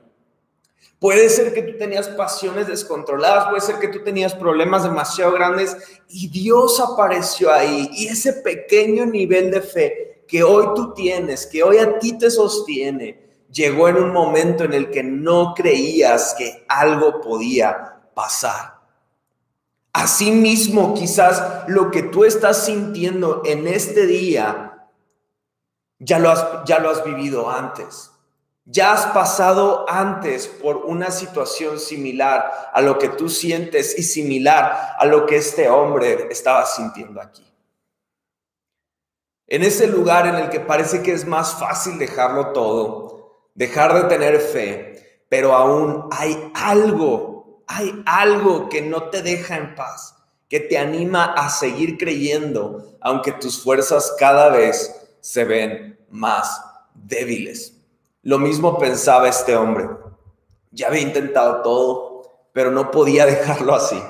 Puede 1.00 1.30
ser 1.30 1.54
que 1.54 1.62
tú 1.62 1.78
tenías 1.78 2.08
pasiones 2.08 2.68
descontroladas, 2.68 3.50
puede 3.50 3.62
ser 3.62 3.78
que 3.78 3.90
tú 3.90 4.04
tenías 4.04 4.34
problemas 4.34 4.84
demasiado 4.84 5.32
grandes 5.34 5.78
y 6.08 6.30
Dios 6.30 6.80
apareció 6.80 7.52
ahí. 7.52 7.90
Y 7.94 8.08
ese 8.08 8.34
pequeño 8.34 9.06
nivel 9.06 9.52
de 9.52 9.62
fe 9.62 10.07
que 10.27 10.43
hoy 10.43 10.67
tú 10.75 10.93
tienes, 10.93 11.46
que 11.48 11.63
hoy 11.63 11.77
a 11.77 11.98
ti 12.00 12.17
te 12.17 12.29
sostiene, 12.29 13.46
llegó 13.51 13.88
en 13.88 13.98
un 13.98 14.12
momento 14.12 14.63
en 14.63 14.74
el 14.74 14.89
que 14.91 15.03
no 15.03 15.53
creías 15.55 16.36
que 16.38 16.65
algo 16.67 17.22
podía 17.22 18.01
pasar. 18.13 18.77
Asimismo, 19.93 20.93
quizás 20.93 21.67
lo 21.67 21.89
que 21.89 22.03
tú 22.03 22.25
estás 22.25 22.65
sintiendo 22.65 23.41
en 23.46 23.67
este 23.67 24.05
día, 24.05 24.89
ya 25.98 26.19
lo 26.19 26.29
has, 26.29 26.46
ya 26.65 26.79
lo 26.79 26.89
has 26.89 27.03
vivido 27.03 27.50
antes. 27.50 28.12
Ya 28.69 28.91
has 28.91 29.05
pasado 29.07 29.86
antes 29.88 30.48
por 30.48 30.77
una 30.77 31.10
situación 31.10 31.79
similar 31.79 32.69
a 32.74 32.81
lo 32.81 33.00
que 33.00 33.07
tú 33.10 33.29
sientes 33.29 33.98
y 33.98 34.03
similar 34.03 34.96
a 35.00 35.05
lo 35.05 35.25
que 35.25 35.38
este 35.38 35.69
hombre 35.69 36.27
estaba 36.29 36.65
sintiendo 36.65 37.22
aquí. 37.22 37.47
En 39.48 39.63
ese 39.63 39.88
lugar 39.88 40.27
en 40.27 40.36
el 40.36 40.50
que 40.50 40.60
parece 40.60 41.01
que 41.01 41.13
es 41.13 41.25
más 41.25 41.54
fácil 41.58 41.98
dejarlo 41.98 42.48
todo, 42.48 43.48
dejar 43.56 43.94
de 43.94 44.04
tener 44.10 44.39
fe, 44.42 45.24
pero 45.30 45.54
aún 45.54 46.10
hay 46.12 46.51
algo, 46.54 47.63
hay 47.66 48.04
algo 48.06 48.68
que 48.68 48.82
no 48.82 49.10
te 49.10 49.22
deja 49.22 49.56
en 49.56 49.74
paz, 49.74 50.16
que 50.50 50.60
te 50.60 50.77
anima 50.77 51.34
a 51.34 51.50
seguir 51.50 51.98
creyendo, 51.98 52.98
aunque 53.00 53.32
tus 53.32 53.63
fuerzas 53.63 54.16
cada 54.20 54.50
vez 54.50 54.94
se 55.22 55.46
ven 55.46 55.98
más 56.10 56.62
débiles. 56.94 57.74
Lo 58.24 58.39
mismo 58.39 58.77
pensaba 58.77 59.30
este 59.30 59.56
hombre. 59.56 59.89
Ya 60.72 60.88
había 60.88 61.01
intentado 61.01 61.62
todo, 61.62 62.22
pero 62.51 62.72
no 62.72 62.92
podía 62.92 63.25
dejarlo 63.27 63.75
así. 63.75 64.01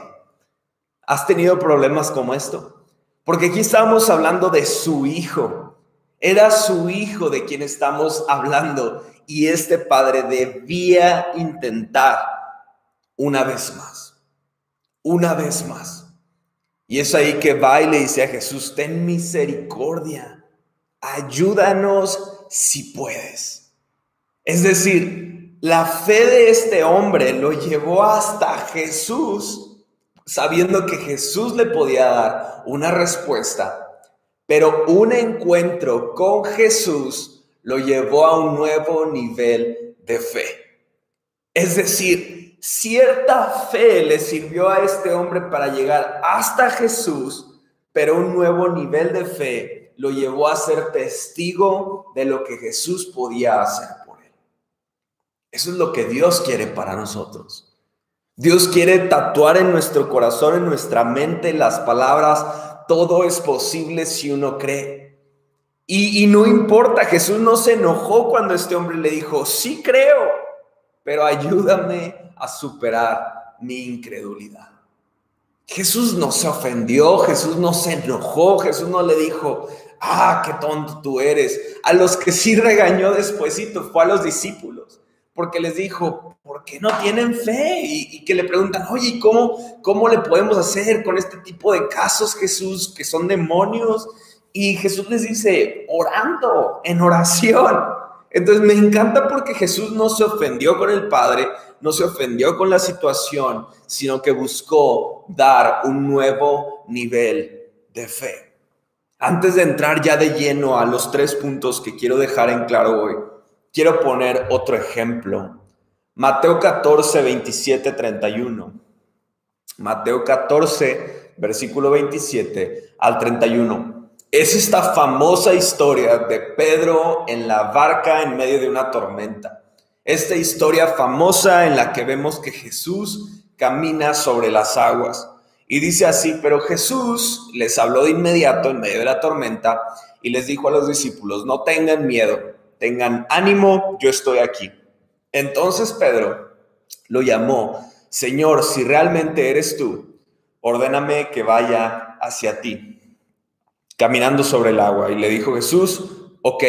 ¿Has 1.06 1.28
tenido 1.28 1.60
problemas 1.60 2.10
como 2.10 2.34
esto? 2.34 2.77
Porque 3.28 3.48
aquí 3.48 3.60
estamos 3.60 4.10
hablando 4.10 4.50
de 4.50 4.66
su 4.66 5.06
hijo. 5.06 5.76
Era 6.18 6.50
su 6.50 6.90
hijo 6.90 7.30
de 7.30 7.44
quien 7.44 7.62
estamos 7.62 8.24
hablando. 8.30 9.06
Y 9.26 9.48
este 9.48 9.78
padre 9.78 10.24
debía 10.24 11.34
intentar 11.36 12.20
una 13.18 13.44
vez 13.44 13.76
más. 13.76 14.16
Una 15.04 15.34
vez 15.34 15.68
más. 15.68 16.08
Y 16.88 17.02
es 17.02 17.14
ahí 17.14 17.34
que 17.34 17.54
va 17.54 17.82
y 17.82 17.88
le 17.88 18.00
dice 18.00 18.24
a 18.24 18.30
Jesús, 18.30 18.74
ten 18.74 19.06
misericordia. 19.06 20.46
Ayúdanos 21.02 22.46
si 22.50 22.94
puedes. 22.94 23.74
Es 24.46 24.64
decir, 24.64 25.58
la 25.60 25.86
fe 25.86 26.26
de 26.26 26.50
este 26.50 26.82
hombre 26.86 27.34
lo 27.34 27.52
llevó 27.52 28.04
hasta 28.06 28.58
Jesús 28.68 29.67
sabiendo 30.28 30.86
que 30.86 30.98
Jesús 30.98 31.56
le 31.56 31.66
podía 31.68 32.06
dar 32.06 32.64
una 32.66 32.92
respuesta, 32.92 34.02
pero 34.46 34.84
un 34.88 35.14
encuentro 35.14 36.14
con 36.14 36.44
Jesús 36.44 37.46
lo 37.64 37.78
llevó 37.78 38.26
a 38.26 38.38
un 38.38 38.56
nuevo 38.56 39.06
nivel 39.06 39.96
de 40.04 40.20
fe. 40.20 40.46
Es 41.54 41.78
decir, 41.78 42.58
cierta 42.60 43.50
fe 43.72 44.04
le 44.04 44.20
sirvió 44.20 44.70
a 44.70 44.80
este 44.80 45.14
hombre 45.14 45.42
para 45.42 45.70
llegar 45.70 46.20
hasta 46.24 46.70
Jesús, 46.72 47.62
pero 47.94 48.18
un 48.18 48.36
nuevo 48.36 48.68
nivel 48.68 49.14
de 49.14 49.26
fe 49.26 49.94
lo 49.96 50.12
llevó 50.12 50.50
a 50.50 50.58
ser 50.58 50.92
testigo 50.92 52.12
de 52.16 52.26
lo 52.26 52.44
que 52.44 52.58
Jesús 52.58 53.06
podía 53.08 53.62
hacer 53.62 53.88
por 54.06 54.22
él. 54.22 54.34
Eso 55.52 55.72
es 55.72 55.78
lo 55.78 55.94
que 55.94 56.04
Dios 56.04 56.42
quiere 56.42 56.68
para 56.68 56.96
nosotros. 56.96 57.67
Dios 58.40 58.68
quiere 58.68 59.00
tatuar 59.00 59.58
en 59.58 59.72
nuestro 59.72 60.10
corazón, 60.10 60.58
en 60.58 60.66
nuestra 60.68 61.04
mente, 61.04 61.54
las 61.54 61.80
palabras, 61.80 62.46
todo 62.88 63.24
es 63.24 63.40
posible 63.42 64.06
si 64.06 64.30
uno 64.30 64.60
cree. 64.60 65.18
Y, 65.88 66.28
no 66.28 66.46
importa, 66.46 67.06
Jesús 67.06 67.40
no 67.40 67.58
se 67.58 67.74
enojó 67.74 68.30
cuando 68.30 68.54
este 68.54 68.76
hombre 68.76 68.98
le 68.98 69.10
dijo, 69.10 69.44
sí 69.48 69.82
creo, 69.84 70.30
pero 71.04 71.26
ayúdame 71.26 72.32
a 72.36 72.48
superar 72.48 73.56
mi 73.60 73.86
incredulidad. 73.86 74.70
Jesús 75.66 76.14
no 76.14 76.32
se 76.32 76.48
ofendió, 76.48 77.18
Jesús 77.20 77.56
no 77.56 77.74
se 77.74 77.94
enojó, 77.94 78.60
Jesús 78.60 78.88
no 78.88 79.02
le 79.02 79.16
dijo, 79.16 79.68
ah, 80.00 80.44
qué 80.46 80.54
tonto 80.62 81.02
tú 81.02 81.20
eres. 81.20 81.60
A 81.82 81.92
los 81.94 82.16
que 82.16 82.32
sí 82.32 82.56
regañó 82.56 83.14
despuesito 83.14 83.86
fue 83.86 84.04
a 84.04 84.08
los 84.08 84.24
discípulos 84.24 85.02
porque 85.38 85.60
les 85.60 85.76
dijo, 85.76 86.40
¿por 86.42 86.64
qué 86.64 86.80
no 86.80 86.90
tienen 86.98 87.36
fe? 87.36 87.82
Y, 87.84 88.26
que 88.26 88.34
le 88.34 88.44
preguntan, 88.44 88.88
oye, 88.90 89.20
¿cómo, 89.20 89.80
¿cómo 89.84 90.10
le 90.10 90.18
podemos 90.18 90.58
hacer 90.58 91.04
con 91.04 91.16
este 91.16 91.38
tipo 91.38 91.74
de 91.74 91.88
casos, 91.88 92.34
Jesús, 92.34 92.92
que 92.98 93.04
son 93.04 93.28
demonios? 93.28 94.10
Y 94.52 94.76
Jesús 94.78 95.08
les 95.12 95.22
dice, 95.22 95.86
orando, 95.90 96.82
en 96.84 97.02
oración. 97.02 97.78
Entonces 98.32 98.64
me 98.64 98.74
encanta 98.74 99.28
porque 99.28 99.54
Jesús 99.54 99.92
no 99.92 100.10
se 100.10 100.24
ofendió 100.24 100.76
con 100.76 100.90
el 100.90 101.08
Padre, 101.08 101.48
no 101.82 101.92
se 101.92 102.06
ofendió 102.06 102.58
con 102.58 102.72
la 102.72 102.80
situación, 102.80 103.68
sino 103.86 104.24
que 104.24 104.32
buscó 104.32 105.26
dar 105.28 105.82
un 105.84 106.08
nuevo 106.08 106.84
nivel 106.88 107.62
de 107.94 108.08
fe. 108.08 108.56
Antes 109.20 109.54
de 109.54 109.62
entrar 109.62 110.02
ya 110.02 110.18
de 110.18 110.32
lleno 110.32 110.80
a 110.80 110.86
los 110.86 111.12
tres 111.12 111.36
puntos 111.36 111.80
que 111.80 111.96
quiero 111.96 112.18
dejar 112.18 112.50
en 112.50 112.66
claro 112.66 113.04
hoy, 113.04 113.37
Quiero 113.78 114.00
poner 114.00 114.48
otro 114.50 114.76
ejemplo. 114.76 115.62
Mateo 116.16 116.60
14, 116.60 117.22
27, 117.22 117.92
31. 117.92 118.74
Mateo 119.78 120.24
14, 120.24 121.34
versículo 121.38 121.92
27 121.92 122.96
al 122.98 123.20
31. 123.20 124.10
Es 124.32 124.56
esta 124.56 124.82
famosa 124.96 125.54
historia 125.54 126.18
de 126.18 126.40
Pedro 126.40 127.26
en 127.28 127.48
la 127.48 127.66
barca 127.66 128.24
en 128.24 128.36
medio 128.36 128.60
de 128.60 128.68
una 128.68 128.90
tormenta. 128.90 129.62
Esta 130.04 130.36
historia 130.36 130.88
famosa 130.88 131.68
en 131.68 131.76
la 131.76 131.94
que 131.94 132.04
vemos 132.04 132.40
que 132.40 132.50
Jesús 132.50 133.44
camina 133.58 134.16
sobre 134.16 134.50
las 134.50 134.76
aguas. 134.76 135.30
Y 135.68 135.82
dice 135.82 136.08
así, 136.08 136.40
pero 136.42 136.62
Jesús 136.62 137.52
les 137.54 137.78
habló 137.78 138.06
de 138.06 138.10
inmediato 138.10 138.72
en 138.72 138.80
medio 138.80 138.98
de 138.98 139.06
la 139.06 139.20
tormenta 139.20 139.84
y 140.24 140.32
les 140.32 140.48
dijo 140.48 140.68
a 140.68 140.72
los 140.72 140.88
discípulos, 140.88 141.46
no 141.46 141.62
tengan 141.62 142.08
miedo, 142.08 142.57
tengan 142.80 143.26
ánimo, 143.30 143.98
yo 144.00 144.10
estoy 144.10 144.40
aquí. 144.40 144.72
Entonces 145.32 145.94
Pedro 145.94 146.52
lo 147.08 147.22
llamó, 147.22 147.92
Señor, 148.10 148.64
si 148.64 148.84
realmente 148.84 149.50
eres 149.50 149.78
tú, 149.78 150.20
ordéname 150.62 151.30
que 151.30 151.44
vaya 151.44 152.18
hacia 152.22 152.62
ti, 152.62 153.18
caminando 153.98 154.44
sobre 154.44 154.72
el 154.72 154.80
agua. 154.80 155.12
Y 155.12 155.16
le 155.16 155.30
dijo 155.30 155.56
Jesús, 155.56 156.30
ok, 156.42 156.64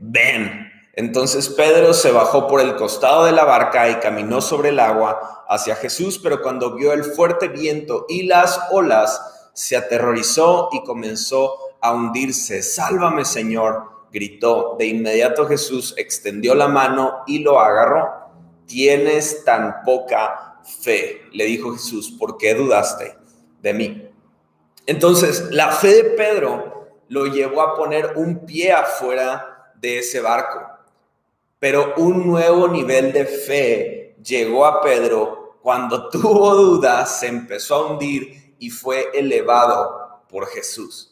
ven. 0.00 0.70
Entonces 0.94 1.48
Pedro 1.48 1.94
se 1.94 2.10
bajó 2.10 2.48
por 2.48 2.60
el 2.60 2.74
costado 2.76 3.24
de 3.24 3.32
la 3.32 3.44
barca 3.44 3.88
y 3.88 3.96
caminó 3.96 4.40
sobre 4.40 4.70
el 4.70 4.80
agua 4.80 5.44
hacia 5.48 5.76
Jesús, 5.76 6.18
pero 6.18 6.42
cuando 6.42 6.74
vio 6.74 6.92
el 6.92 7.04
fuerte 7.04 7.48
viento 7.48 8.06
y 8.08 8.24
las 8.24 8.60
olas, 8.70 9.50
se 9.54 9.76
aterrorizó 9.76 10.68
y 10.72 10.82
comenzó 10.84 11.56
a 11.80 11.92
hundirse. 11.92 12.62
Sálvame, 12.62 13.24
Señor, 13.24 13.97
gritó. 14.12 14.76
De 14.78 14.86
inmediato 14.86 15.46
Jesús 15.46 15.94
extendió 15.96 16.54
la 16.54 16.68
mano 16.68 17.22
y 17.26 17.40
lo 17.40 17.60
agarró. 17.60 18.08
Tienes 18.66 19.44
tan 19.44 19.82
poca 19.84 20.60
fe, 20.82 21.22
le 21.32 21.44
dijo 21.44 21.72
Jesús, 21.72 22.14
¿por 22.18 22.36
qué 22.36 22.54
dudaste 22.54 23.16
de 23.62 23.72
mí? 23.72 24.10
Entonces, 24.86 25.48
la 25.50 25.70
fe 25.70 26.02
de 26.02 26.04
Pedro 26.10 26.88
lo 27.08 27.26
llevó 27.26 27.62
a 27.62 27.74
poner 27.74 28.12
un 28.16 28.44
pie 28.46 28.72
afuera 28.72 29.72
de 29.74 29.98
ese 29.98 30.20
barco. 30.20 30.60
Pero 31.58 31.94
un 31.96 32.26
nuevo 32.26 32.68
nivel 32.68 33.12
de 33.12 33.24
fe 33.24 34.16
llegó 34.22 34.64
a 34.64 34.80
Pedro 34.80 35.58
cuando 35.62 36.08
tuvo 36.08 36.54
dudas, 36.54 37.20
se 37.20 37.26
empezó 37.26 37.74
a 37.74 37.86
hundir 37.86 38.54
y 38.58 38.70
fue 38.70 39.10
elevado 39.12 40.22
por 40.28 40.46
Jesús. 40.46 41.07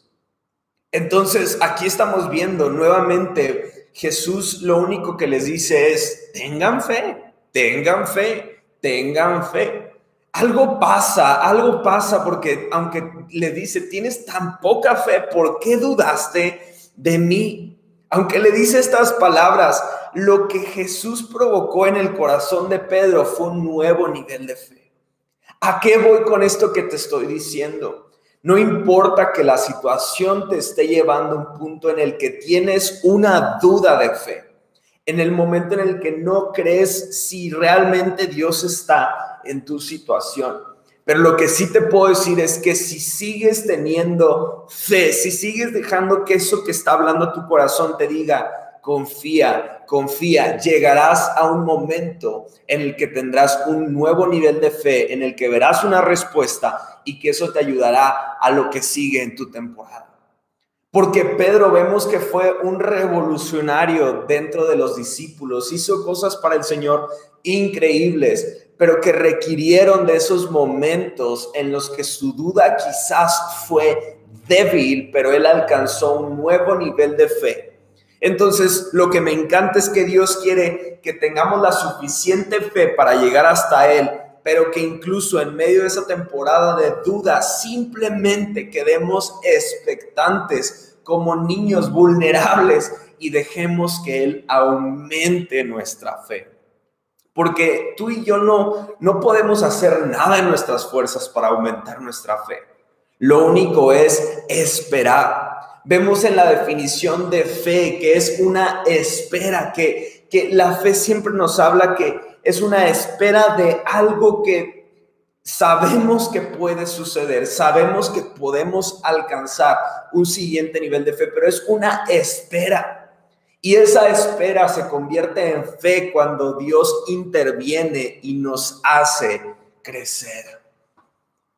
Entonces, 0.91 1.57
aquí 1.61 1.85
estamos 1.85 2.29
viendo 2.29 2.69
nuevamente, 2.69 3.89
Jesús 3.93 4.61
lo 4.61 4.77
único 4.77 5.17
que 5.17 5.27
les 5.27 5.45
dice 5.45 5.91
es, 5.91 6.31
tengan 6.33 6.81
fe, 6.81 7.33
tengan 7.51 8.07
fe, 8.07 8.63
tengan 8.79 9.45
fe. 9.49 9.91
Algo 10.31 10.79
pasa, 10.79 11.41
algo 11.41 11.81
pasa 11.81 12.23
porque 12.23 12.69
aunque 12.71 13.03
le 13.31 13.51
dice, 13.51 13.81
tienes 13.81 14.25
tan 14.25 14.59
poca 14.59 14.95
fe, 14.95 15.21
¿por 15.33 15.59
qué 15.59 15.77
dudaste 15.77 16.61
de 16.95 17.17
mí? 17.17 17.79
Aunque 18.09 18.39
le 18.39 18.51
dice 18.51 18.79
estas 18.79 19.13
palabras, 19.13 19.83
lo 20.13 20.47
que 20.47 20.59
Jesús 20.59 21.23
provocó 21.33 21.87
en 21.87 21.97
el 21.97 22.15
corazón 22.15 22.69
de 22.69 22.79
Pedro 22.79 23.25
fue 23.25 23.47
un 23.47 23.65
nuevo 23.65 24.07
nivel 24.07 24.47
de 24.47 24.55
fe. 24.55 24.91
¿A 25.59 25.79
qué 25.79 25.97
voy 25.97 26.21
con 26.23 26.43
esto 26.43 26.71
que 26.71 26.83
te 26.83 26.95
estoy 26.95 27.25
diciendo? 27.25 28.06
No 28.47 28.57
importa 28.57 29.33
que 29.33 29.43
la 29.43 29.57
situación 29.57 30.47
te 30.47 30.59
esté 30.59 30.87
llevando 30.87 31.35
a 31.35 31.39
un 31.39 31.59
punto 31.59 31.89
en 31.89 31.99
el 31.99 32.17
que 32.17 32.29
tienes 32.29 33.01
una 33.03 33.59
duda 33.61 33.99
de 33.99 34.11
fe, 34.11 34.45
en 35.05 35.19
el 35.19 35.33
momento 35.33 35.73
en 35.73 35.81
el 35.81 35.99
que 35.99 36.13
no 36.13 36.53
crees 36.53 37.27
si 37.27 37.49
realmente 37.49 38.25
Dios 38.27 38.63
está 38.63 39.41
en 39.43 39.65
tu 39.65 39.81
situación. 39.81 40.59
Pero 41.03 41.19
lo 41.19 41.35
que 41.35 41.49
sí 41.49 41.73
te 41.73 41.81
puedo 41.81 42.07
decir 42.07 42.39
es 42.39 42.57
que 42.57 42.73
si 42.73 43.01
sigues 43.01 43.67
teniendo 43.67 44.65
fe, 44.69 45.11
si 45.11 45.29
sigues 45.29 45.73
dejando 45.73 46.23
que 46.23 46.35
eso 46.35 46.63
que 46.63 46.71
está 46.71 46.93
hablando 46.93 47.33
tu 47.33 47.45
corazón 47.49 47.97
te 47.97 48.07
diga, 48.07 48.66
confía, 48.87 49.83
confía, 49.85 50.57
llegarás 50.59 51.29
a 51.35 51.51
un 51.51 51.65
momento 51.65 52.45
en 52.65 52.79
el 52.79 52.95
que 52.95 53.07
tendrás 53.07 53.63
un 53.67 53.91
nuevo 53.91 54.25
nivel 54.27 54.61
de 54.61 54.71
fe, 54.71 55.11
en 55.11 55.23
el 55.23 55.35
que 55.35 55.49
verás 55.49 55.83
una 55.83 55.99
respuesta 55.99 57.01
y 57.03 57.19
que 57.19 57.31
eso 57.31 57.51
te 57.51 57.59
ayudará 57.59 58.37
a 58.39 58.49
lo 58.49 58.69
que 58.69 58.81
sigue 58.81 59.21
en 59.21 59.35
tu 59.35 59.51
temporada. 59.51 60.17
Porque 60.89 61.25
Pedro 61.25 61.69
vemos 61.69 62.07
que 62.07 62.21
fue 62.21 62.59
un 62.63 62.79
revolucionario 62.79 64.23
dentro 64.25 64.65
de 64.65 64.77
los 64.77 64.95
discípulos, 64.95 65.73
hizo 65.73 66.05
cosas 66.05 66.37
para 66.37 66.55
el 66.55 66.63
Señor 66.63 67.09
increíbles, 67.43 68.69
pero 68.77 69.01
que 69.01 69.11
requirieron 69.11 70.05
de 70.05 70.15
esos 70.15 70.49
momentos 70.49 71.51
en 71.55 71.73
los 71.73 71.89
que 71.89 72.05
su 72.05 72.31
duda 72.31 72.77
quizás 72.77 73.65
fue 73.67 74.21
débil, 74.47 75.09
pero 75.11 75.33
él 75.33 75.45
alcanzó 75.45 76.21
un 76.21 76.37
nuevo 76.37 76.73
nivel 76.75 77.17
de 77.17 77.27
fe. 77.27 77.66
Entonces, 78.19 78.89
lo 78.93 79.09
que 79.09 79.21
me 79.21 79.31
encanta 79.31 79.79
es 79.79 79.89
que 79.89 80.05
Dios 80.05 80.37
quiere 80.37 80.99
que 81.03 81.13
tengamos 81.13 81.61
la 81.61 81.71
suficiente 81.71 82.61
fe 82.61 82.89
para 82.89 83.15
llegar 83.15 83.45
hasta 83.45 83.91
Él, 83.91 84.09
pero 84.43 84.71
que 84.71 84.79
incluso 84.79 85.39
en 85.39 85.55
medio 85.55 85.81
de 85.81 85.87
esa 85.87 86.05
temporada 86.07 86.75
de 86.77 86.95
duda 87.05 87.41
simplemente 87.41 88.69
quedemos 88.69 89.39
expectantes 89.43 90.97
como 91.03 91.35
niños 91.35 91.91
vulnerables 91.91 92.91
y 93.19 93.29
dejemos 93.29 94.01
que 94.03 94.23
Él 94.23 94.45
aumente 94.47 95.63
nuestra 95.63 96.17
fe 96.23 96.57
porque 97.37 97.93
tú 97.95 98.09
y 98.09 98.23
yo 98.23 98.39
no, 98.39 98.95
no 98.99 99.19
podemos 99.19 99.61
hacer 99.61 100.07
nada 100.07 100.39
en 100.39 100.49
nuestras 100.49 100.89
fuerzas 100.89 101.29
para 101.29 101.49
aumentar 101.49 102.01
nuestra 102.01 102.43
fe. 102.43 102.63
Lo 103.19 103.45
único 103.45 103.93
es 103.93 104.43
esperar. 104.49 105.56
Vemos 105.89 106.25
en 106.25 106.35
la 106.35 106.51
definición 106.51 107.29
de 107.29 107.45
fe 107.45 107.97
que 107.97 108.17
es 108.17 108.41
una 108.41 108.83
espera, 108.85 109.71
que, 109.71 110.27
que 110.29 110.49
la 110.51 110.73
fe 110.73 110.93
siempre 110.93 111.31
nos 111.31 111.61
habla 111.61 111.95
que 111.95 112.19
es 112.43 112.59
una 112.61 112.89
espera 112.89 113.55
de 113.55 113.83
algo 113.85 114.43
que 114.43 114.85
sabemos 115.41 116.27
que 116.27 116.41
puede 116.41 116.85
suceder, 116.87 117.47
sabemos 117.47 118.09
que 118.09 118.21
podemos 118.21 118.99
alcanzar 119.01 119.77
un 120.11 120.25
siguiente 120.25 120.81
nivel 120.81 121.05
de 121.05 121.13
fe, 121.13 121.27
pero 121.27 121.47
es 121.47 121.63
una 121.69 122.03
espera. 122.09 123.15
Y 123.61 123.75
esa 123.75 124.09
espera 124.09 124.67
se 124.67 124.89
convierte 124.89 125.51
en 125.53 125.63
fe 125.79 126.11
cuando 126.11 126.57
Dios 126.57 127.05
interviene 127.07 128.19
y 128.23 128.33
nos 128.33 128.81
hace 128.83 129.41
crecer. 129.81 130.66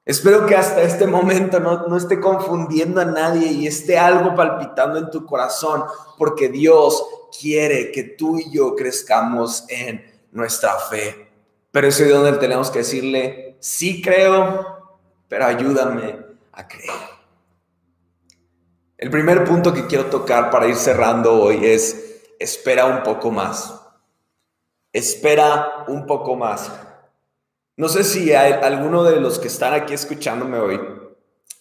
Espero 0.10 0.48
que 0.48 0.56
hasta 0.56 0.82
este 0.82 1.06
momento 1.06 1.60
no, 1.60 1.86
no, 1.86 1.95
esté 1.95 2.19
confundiendo 2.19 3.00
a 3.00 3.06
nadie 3.06 3.52
y 3.52 3.67
esté 3.67 3.95
algo 3.95 4.34
palpitando 4.34 4.98
en 4.98 5.12
tu 5.12 5.24
corazón, 5.24 5.84
porque 6.17 6.50
Dios 6.50 7.06
quiere 7.39 7.91
que 7.91 8.02
tú 8.06 8.39
y 8.39 8.50
yo 8.50 8.76
crezcamos 8.76 9.65
en 9.69 10.04
nuestra 10.32 10.80
fe. 10.80 11.30
Pero 11.69 11.88
eso 11.88 12.04
es 12.06 12.10
donde 12.10 12.32
tenemos 12.39 12.72
que 12.72 12.80
decirle, 12.80 13.56
sí 13.60 14.02
creo, 14.02 14.98
pero 15.28 15.45
ayúdame 15.45 16.17
a 16.54 16.67
creer. 16.67 16.89
El 18.98 19.12
primer 19.12 19.43
punto 19.43 19.72
que 19.72 19.86
quiero 19.86 20.08
tocar 20.08 20.50
para 20.50 20.65
ir 20.65 20.76
cerrando 20.76 21.39
hoy 21.39 21.63
es, 21.63 22.24
espera 22.39 22.88
un 22.88 23.04
poco 23.04 23.30
más. 23.30 23.80
Espera 24.91 25.86
un 25.88 26.08
poco 26.08 26.36
más. 26.36 26.72
No 27.80 27.88
sé 27.88 28.04
si 28.04 28.34
hay 28.34 28.52
alguno 28.62 29.06
de 29.06 29.22
los 29.22 29.39
que 29.39 29.48
están 29.48 29.74
aquí 29.74 29.94
escuchándome 29.94 30.60
hoy 30.60 30.82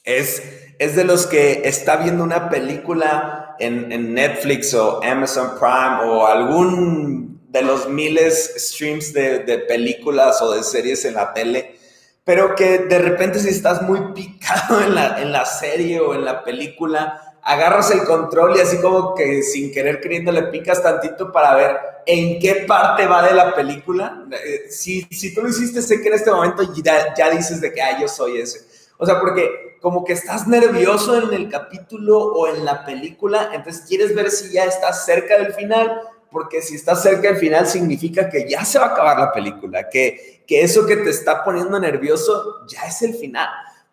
es, 0.03 0.43
es 0.81 0.97
de 0.97 1.05
los 1.05 1.29
que 1.29 1.63
está 1.65 1.95
viendo 1.95 2.25
una 2.25 2.51
película 2.51 3.55
en, 3.61 4.15
Netflix 4.15 4.75
o 4.75 5.01
Amazon 5.01 5.51
Prime 5.61 6.11
o 6.11 6.27
algún 6.27 7.41
de 7.49 7.63
los 7.63 7.89
miles 7.89 8.53
streams 8.57 9.13
de, 9.13 9.45
de 9.45 9.59
películas 9.59 10.43
o 10.43 10.51
de 10.51 10.65
series 10.65 11.05
en 11.05 11.15
la 11.15 11.33
tele 11.33 11.79
pero 12.25 12.57
que 12.57 12.79
de 12.79 12.99
repente 12.99 13.39
si 13.39 13.51
estás 13.51 13.81
muy 13.83 14.13
picado 14.13 14.83
en 14.83 14.97
la, 14.97 15.23
en 15.23 15.31
la 15.31 15.47
serie 15.47 16.01
o 16.01 16.15
en 16.15 16.25
la 16.25 16.43
película, 16.43 17.28
agarras 17.49 17.91
el 17.93 18.05
control 18.05 18.57
y 18.57 18.61
así 18.61 18.79
como 18.79 19.15
que 19.15 19.43
sin 19.43 19.73
querer 19.73 20.01
queriendo 20.01 20.31
le 20.31 20.43
picas 20.45 20.83
tantito 20.83 21.33
para 21.33 21.55
ver 21.55 21.79
en 22.05 22.39
qué 22.39 22.67
parte 22.69 23.07
va 23.07 23.27
de 23.27 23.35
la 23.35 23.55
película. 23.55 24.27
Eh, 24.33 24.67
si, 24.69 25.03
si 25.11 25.35
tú 25.35 25.41
lo 25.41 25.49
hiciste, 25.49 25.81
sé 25.81 26.03
que 26.03 26.09
en 26.09 26.15
este 26.15 26.31
momento 26.31 26.63
ya, 26.75 27.15
ya 27.15 27.31
dices 27.31 27.63
de 27.63 27.73
que, 27.73 27.81
ah, 27.81 27.99
yo 27.99 28.07
soy 28.07 28.39
ese. 28.39 28.61
O 28.99 29.07
sea, 29.07 29.19
porque 29.19 29.79
como 29.81 30.05
que 30.05 30.13
estás 30.13 30.47
nervioso 30.47 31.17
en 31.17 31.33
el 31.33 31.49
capítulo 31.49 32.19
o 32.19 32.49
en 32.49 32.67
la 32.67 32.85
película, 32.85 33.51
entonces 33.55 33.83
quieres 33.89 34.15
ver 34.15 34.31
si 34.31 34.53
ya 34.53 34.65
estás 34.65 35.07
cerca 35.07 35.39
del 35.39 35.55
final, 35.55 36.03
porque 36.31 36.61
si 36.61 36.75
estás 36.75 37.03
cerca 37.03 37.29
del 37.29 37.39
final 37.39 37.67
significa 37.67 38.29
que 38.29 38.47
ya 38.47 38.63
se 38.63 38.79
va 38.79 38.87
a 38.87 38.93
acabar 38.93 39.19
la 39.19 39.33
película, 39.33 39.89
que, 39.89 40.45
que 40.47 40.61
eso 40.61 40.85
que 40.85 40.97
te 40.97 41.09
está 41.09 41.45
poniendo 41.45 41.81
nervioso 41.81 42.67
ya 42.67 42.83
es 42.83 43.01
el 43.01 43.15
final. 43.15 43.49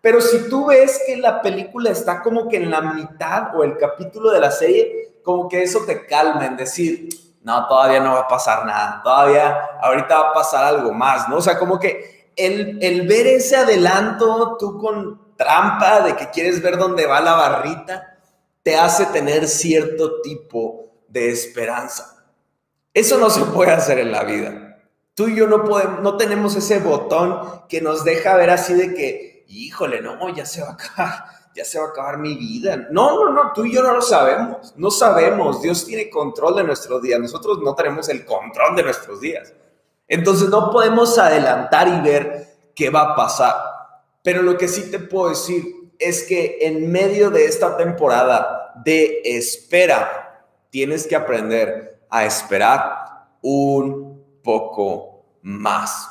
Pero 0.05 0.21
si 0.21 0.47
tú 0.47 0.67
ves 0.67 1.01
que 1.07 1.17
la 1.17 1.41
película 1.41 1.89
está 1.89 2.21
como 2.21 2.47
que 2.47 2.57
en 2.57 2.69
la 2.69 2.79
mitad 2.79 3.55
o 3.55 3.63
el 3.63 3.75
capítulo 3.75 4.29
de 4.29 4.39
la 4.39 4.51
serie, 4.51 5.17
como 5.23 5.49
que 5.49 5.63
eso 5.63 5.79
te 5.83 6.05
calma 6.05 6.45
en 6.45 6.55
decir, 6.55 7.09
no, 7.41 7.67
todavía 7.67 8.01
no 8.01 8.13
va 8.13 8.19
a 8.19 8.27
pasar 8.27 8.67
nada, 8.67 9.01
todavía 9.03 9.61
ahorita 9.81 10.15
va 10.15 10.29
a 10.29 10.33
pasar 10.33 10.63
algo 10.63 10.93
más, 10.93 11.27
¿no? 11.27 11.37
O 11.37 11.41
sea, 11.41 11.57
como 11.57 11.79
que 11.79 12.29
el, 12.35 12.77
el 12.83 13.07
ver 13.07 13.25
ese 13.25 13.55
adelanto, 13.55 14.57
tú 14.59 14.77
con 14.77 15.35
trampa 15.35 16.01
de 16.01 16.15
que 16.15 16.29
quieres 16.29 16.61
ver 16.61 16.77
dónde 16.77 17.07
va 17.07 17.19
la 17.19 17.33
barrita, 17.33 18.19
te 18.61 18.75
hace 18.75 19.07
tener 19.07 19.47
cierto 19.47 20.21
tipo 20.21 20.85
de 21.07 21.31
esperanza. 21.31 22.27
Eso 22.93 23.17
no 23.17 23.31
se 23.31 23.41
puede 23.45 23.71
hacer 23.71 23.97
en 23.97 24.11
la 24.11 24.23
vida. 24.23 24.77
Tú 25.15 25.29
y 25.29 25.35
yo 25.35 25.47
no 25.47 25.63
podemos, 25.63 26.01
no 26.01 26.15
tenemos 26.15 26.55
ese 26.55 26.77
botón 26.77 27.63
que 27.67 27.81
nos 27.81 28.03
deja 28.03 28.35
ver 28.35 28.51
así 28.51 28.75
de 28.75 28.93
que, 28.93 29.34
híjole, 29.47 30.01
no, 30.01 30.33
ya 30.33 30.45
se 30.45 30.61
va 30.61 30.69
a 30.69 30.73
acabar, 30.73 31.25
ya 31.55 31.65
se 31.65 31.79
va 31.79 31.85
a 31.85 31.89
acabar 31.89 32.17
mi 32.17 32.35
vida. 32.35 32.87
No, 32.91 33.25
no, 33.25 33.31
no, 33.31 33.53
tú 33.53 33.65
y 33.65 33.73
yo 33.73 33.81
no 33.81 33.93
lo 33.93 34.01
sabemos, 34.01 34.73
no 34.75 34.91
sabemos. 34.91 35.61
Dios 35.61 35.85
tiene 35.85 36.09
control 36.09 36.55
de 36.55 36.63
nuestros 36.63 37.01
días, 37.01 37.19
nosotros 37.19 37.59
no 37.63 37.75
tenemos 37.75 38.09
el 38.09 38.25
control 38.25 38.75
de 38.75 38.83
nuestros 38.83 39.19
días. 39.21 39.53
Entonces 40.07 40.49
no 40.49 40.71
podemos 40.71 41.17
adelantar 41.17 41.87
y 41.87 42.01
ver 42.01 42.47
qué 42.75 42.89
va 42.89 43.13
a 43.13 43.15
pasar. 43.15 43.55
Pero 44.23 44.41
lo 44.41 44.57
que 44.57 44.67
sí 44.67 44.91
te 44.91 44.99
puedo 44.99 45.29
decir 45.29 45.63
es 45.99 46.23
que 46.23 46.57
en 46.61 46.91
medio 46.91 47.29
de 47.29 47.45
esta 47.45 47.77
temporada 47.77 48.73
de 48.83 49.21
espera, 49.23 50.43
tienes 50.69 51.07
que 51.07 51.15
aprender 51.15 52.01
a 52.09 52.25
esperar 52.25 53.27
un 53.41 54.41
poco 54.43 55.25
más. 55.41 56.09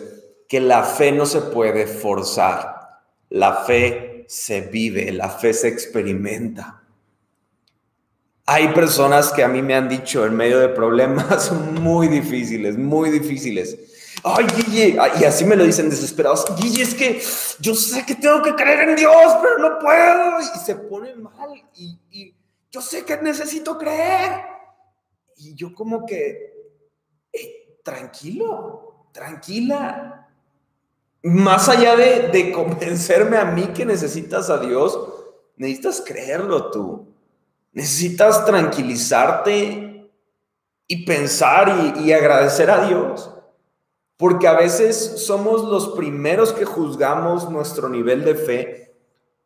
que 0.49 0.59
la 0.59 0.83
fe 0.83 1.13
no 1.13 1.25
se 1.25 1.41
puede 1.41 1.87
forzar, 1.87 2.99
la 3.31 3.63
fe 3.63 4.25
se 4.27 4.63
vive, 4.63 5.13
la 5.13 5.29
fe 5.29 5.55
se 5.55 5.69
experimenta. 5.69 6.83
Hay 8.45 8.67
personas 8.75 9.31
que 9.31 9.45
a 9.45 9.49
mí 9.49 9.63
me 9.63 9.77
han 9.77 9.89
dicho 9.89 10.27
en 10.27 10.35
medio 10.35 10.59
de 10.59 10.71
problemas 10.71 11.53
muy 11.81 12.09
difíciles, 12.09 12.77
muy 12.77 13.11
difíciles. 13.11 13.79
Ay, 14.25 14.47
Guille, 14.47 14.99
y 15.21 15.25
así 15.25 15.45
me 15.45 15.55
lo 15.55 15.63
dicen 15.63 15.89
desesperados. 15.89 16.45
Guille, 16.57 16.83
es 16.83 16.95
que 16.97 17.23
yo 17.61 17.73
sé 17.77 18.05
que 18.05 18.17
tengo 18.17 18.43
que 18.43 18.57
creer 18.57 18.89
en 18.89 18.97
Dios, 18.97 19.33
pero 19.41 19.59
no 19.59 19.79
puedo. 19.79 20.41
Y 20.41 20.59
se 20.59 20.75
ponen 20.75 21.23
mal. 21.23 21.51
Y, 21.77 22.01
y 22.11 22.35
yo 22.73 22.83
sé 22.83 23.05
que 23.05 23.17
necesito 23.19 23.79
creer 23.79 24.56
y 25.37 25.55
yo 25.55 25.75
como 25.75 26.07
que, 26.07 26.55
eh, 27.33 27.79
tranquilo, 27.83 29.07
tranquila. 29.13 30.29
Más 31.23 31.69
allá 31.69 31.97
de, 31.97 32.29
de 32.29 32.53
convencerme 32.53 33.37
a 33.37 33.45
mí 33.45 33.69
que 33.69 33.85
necesitas 33.85 34.49
a 34.49 34.59
Dios, 34.59 34.99
necesitas 35.57 36.03
creerlo 36.07 36.71
tú. 36.71 37.07
Necesitas 37.73 38.47
tranquilizarte 38.47 40.11
y 40.87 41.05
pensar 41.05 41.95
y, 41.97 42.07
y 42.07 42.13
agradecer 42.13 42.71
a 42.71 42.87
Dios. 42.87 43.31
Porque 44.17 44.49
a 44.49 44.55
veces 44.55 44.97
somos 45.27 45.65
los 45.65 45.89
primeros 45.89 46.53
que 46.53 46.65
juzgamos 46.65 47.51
nuestro 47.51 47.89
nivel 47.91 48.25
de 48.25 48.35
fe 48.35 48.95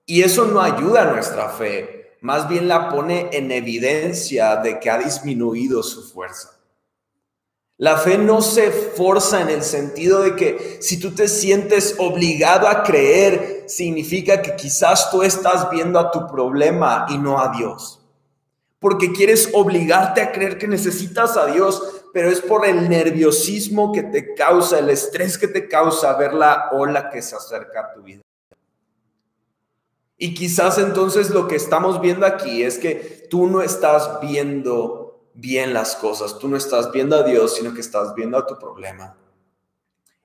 y 0.06 0.22
eso 0.22 0.44
no 0.44 0.60
ayuda 0.60 1.02
a 1.02 1.12
nuestra 1.12 1.48
fe 1.48 1.99
más 2.20 2.48
bien 2.48 2.68
la 2.68 2.88
pone 2.88 3.28
en 3.32 3.50
evidencia 3.50 4.56
de 4.56 4.78
que 4.78 4.90
ha 4.90 4.98
disminuido 4.98 5.82
su 5.82 6.02
fuerza. 6.02 6.60
La 7.80 7.96
fe 7.96 8.18
no 8.18 8.42
se 8.42 8.70
forza 8.70 9.40
en 9.40 9.48
el 9.48 9.62
sentido 9.62 10.20
de 10.20 10.36
que 10.36 10.76
si 10.82 11.00
tú 11.00 11.14
te 11.14 11.28
sientes 11.28 11.94
obligado 11.98 12.68
a 12.68 12.82
creer, 12.82 13.64
significa 13.68 14.42
que 14.42 14.54
quizás 14.54 15.10
tú 15.10 15.22
estás 15.22 15.70
viendo 15.70 15.98
a 15.98 16.10
tu 16.10 16.26
problema 16.26 17.06
y 17.08 17.16
no 17.16 17.40
a 17.40 17.56
Dios. 17.56 18.02
Porque 18.80 19.12
quieres 19.12 19.48
obligarte 19.54 20.20
a 20.20 20.30
creer 20.30 20.58
que 20.58 20.68
necesitas 20.68 21.38
a 21.38 21.46
Dios, 21.46 22.04
pero 22.12 22.28
es 22.28 22.42
por 22.42 22.66
el 22.66 22.86
nerviosismo 22.86 23.92
que 23.92 24.02
te 24.02 24.34
causa, 24.34 24.78
el 24.78 24.90
estrés 24.90 25.38
que 25.38 25.48
te 25.48 25.66
causa 25.66 26.12
ver 26.18 26.34
la 26.34 26.68
ola 26.72 27.08
que 27.08 27.22
se 27.22 27.34
acerca 27.34 27.80
a 27.80 27.92
tu 27.94 28.02
vida. 28.02 28.20
Y 30.22 30.34
quizás 30.34 30.76
entonces 30.76 31.30
lo 31.30 31.48
que 31.48 31.56
estamos 31.56 31.98
viendo 31.98 32.26
aquí 32.26 32.62
es 32.62 32.76
que 32.76 33.26
tú 33.30 33.46
no 33.46 33.62
estás 33.62 34.20
viendo 34.20 35.30
bien 35.32 35.72
las 35.72 35.96
cosas, 35.96 36.38
tú 36.38 36.46
no 36.46 36.58
estás 36.58 36.92
viendo 36.92 37.16
a 37.16 37.22
Dios, 37.22 37.56
sino 37.56 37.72
que 37.72 37.80
estás 37.80 38.14
viendo 38.14 38.36
a 38.36 38.46
tu 38.46 38.58
problema. 38.58 39.16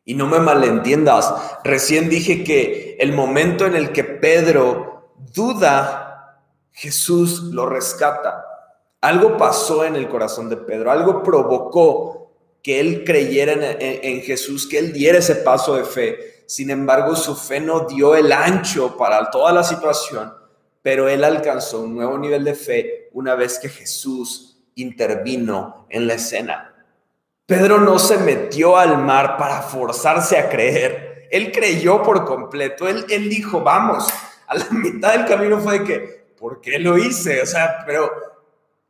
Y 0.04 0.16
no 0.16 0.28
me 0.28 0.40
malentiendas, 0.40 1.34
recién 1.64 2.10
dije 2.10 2.44
que 2.44 2.98
el 3.00 3.14
momento 3.14 3.66
en 3.66 3.74
el 3.74 3.94
que 3.94 4.04
Pedro 4.04 5.14
duda 5.34 6.42
Jesús 6.74 7.44
lo 7.54 7.66
rescata. 7.66 8.44
Algo 9.00 9.38
pasó 9.38 9.86
en 9.86 9.96
el 9.96 10.10
corazón 10.10 10.50
de 10.50 10.58
Pedro, 10.58 10.92
algo 10.92 11.24
provocó 11.24 12.34
que 12.62 12.82
él 12.82 13.06
creyera 13.06 13.54
en, 13.80 14.22
Jesús, 14.24 14.68
que 14.68 14.80
él 14.80 14.92
diera 14.92 15.20
ese 15.20 15.36
paso 15.36 15.76
de 15.76 15.86
fe. 15.86 16.35
Sin 16.48 16.70
embargo, 16.70 17.16
su 17.16 17.36
fe 17.36 17.60
no 17.60 17.82
dio 17.82 18.16
el 18.16 18.32
ancho 18.32 18.98
para 18.98 19.30
toda 19.32 19.52
la 19.52 19.64
situación, 19.64 20.34
pero 20.82 21.08
él 21.10 21.24
alcanzó 21.24 21.82
un 21.82 21.96
nuevo 21.96 22.18
nivel 22.18 22.44
de 22.44 22.56
fe 22.56 23.10
una 23.14 23.36
vez 23.36 23.58
que 23.58 23.70
Jesús 23.70 24.64
intervino 24.76 25.88
en 25.90 26.08
la 26.08 26.16
escena. 26.16 26.76
Pedro 27.46 27.80
no 27.80 28.00
se 28.00 28.18
metió 28.18 28.78
al 28.78 28.98
mar 28.98 29.38
para 29.38 29.62
forzarse 29.62 30.38
a 30.38 30.50
creer. 30.50 31.28
Él 31.32 31.52
creyó 31.52 32.02
por 32.02 32.26
completo. 32.26 32.88
Él, 32.88 33.06
él 33.10 33.30
dijo, 33.30 33.62
vamos. 33.62 34.08
A 34.48 34.56
la 34.56 34.66
mitad 34.72 35.14
del 35.14 35.26
camino 35.26 35.60
fue 35.60 35.84
que, 35.84 36.34
¿por 36.38 36.62
qué 36.62 36.80
lo 36.80 36.98
hice? 36.98 37.42
O 37.42 37.46
sea, 37.46 37.84
pero 37.86 38.12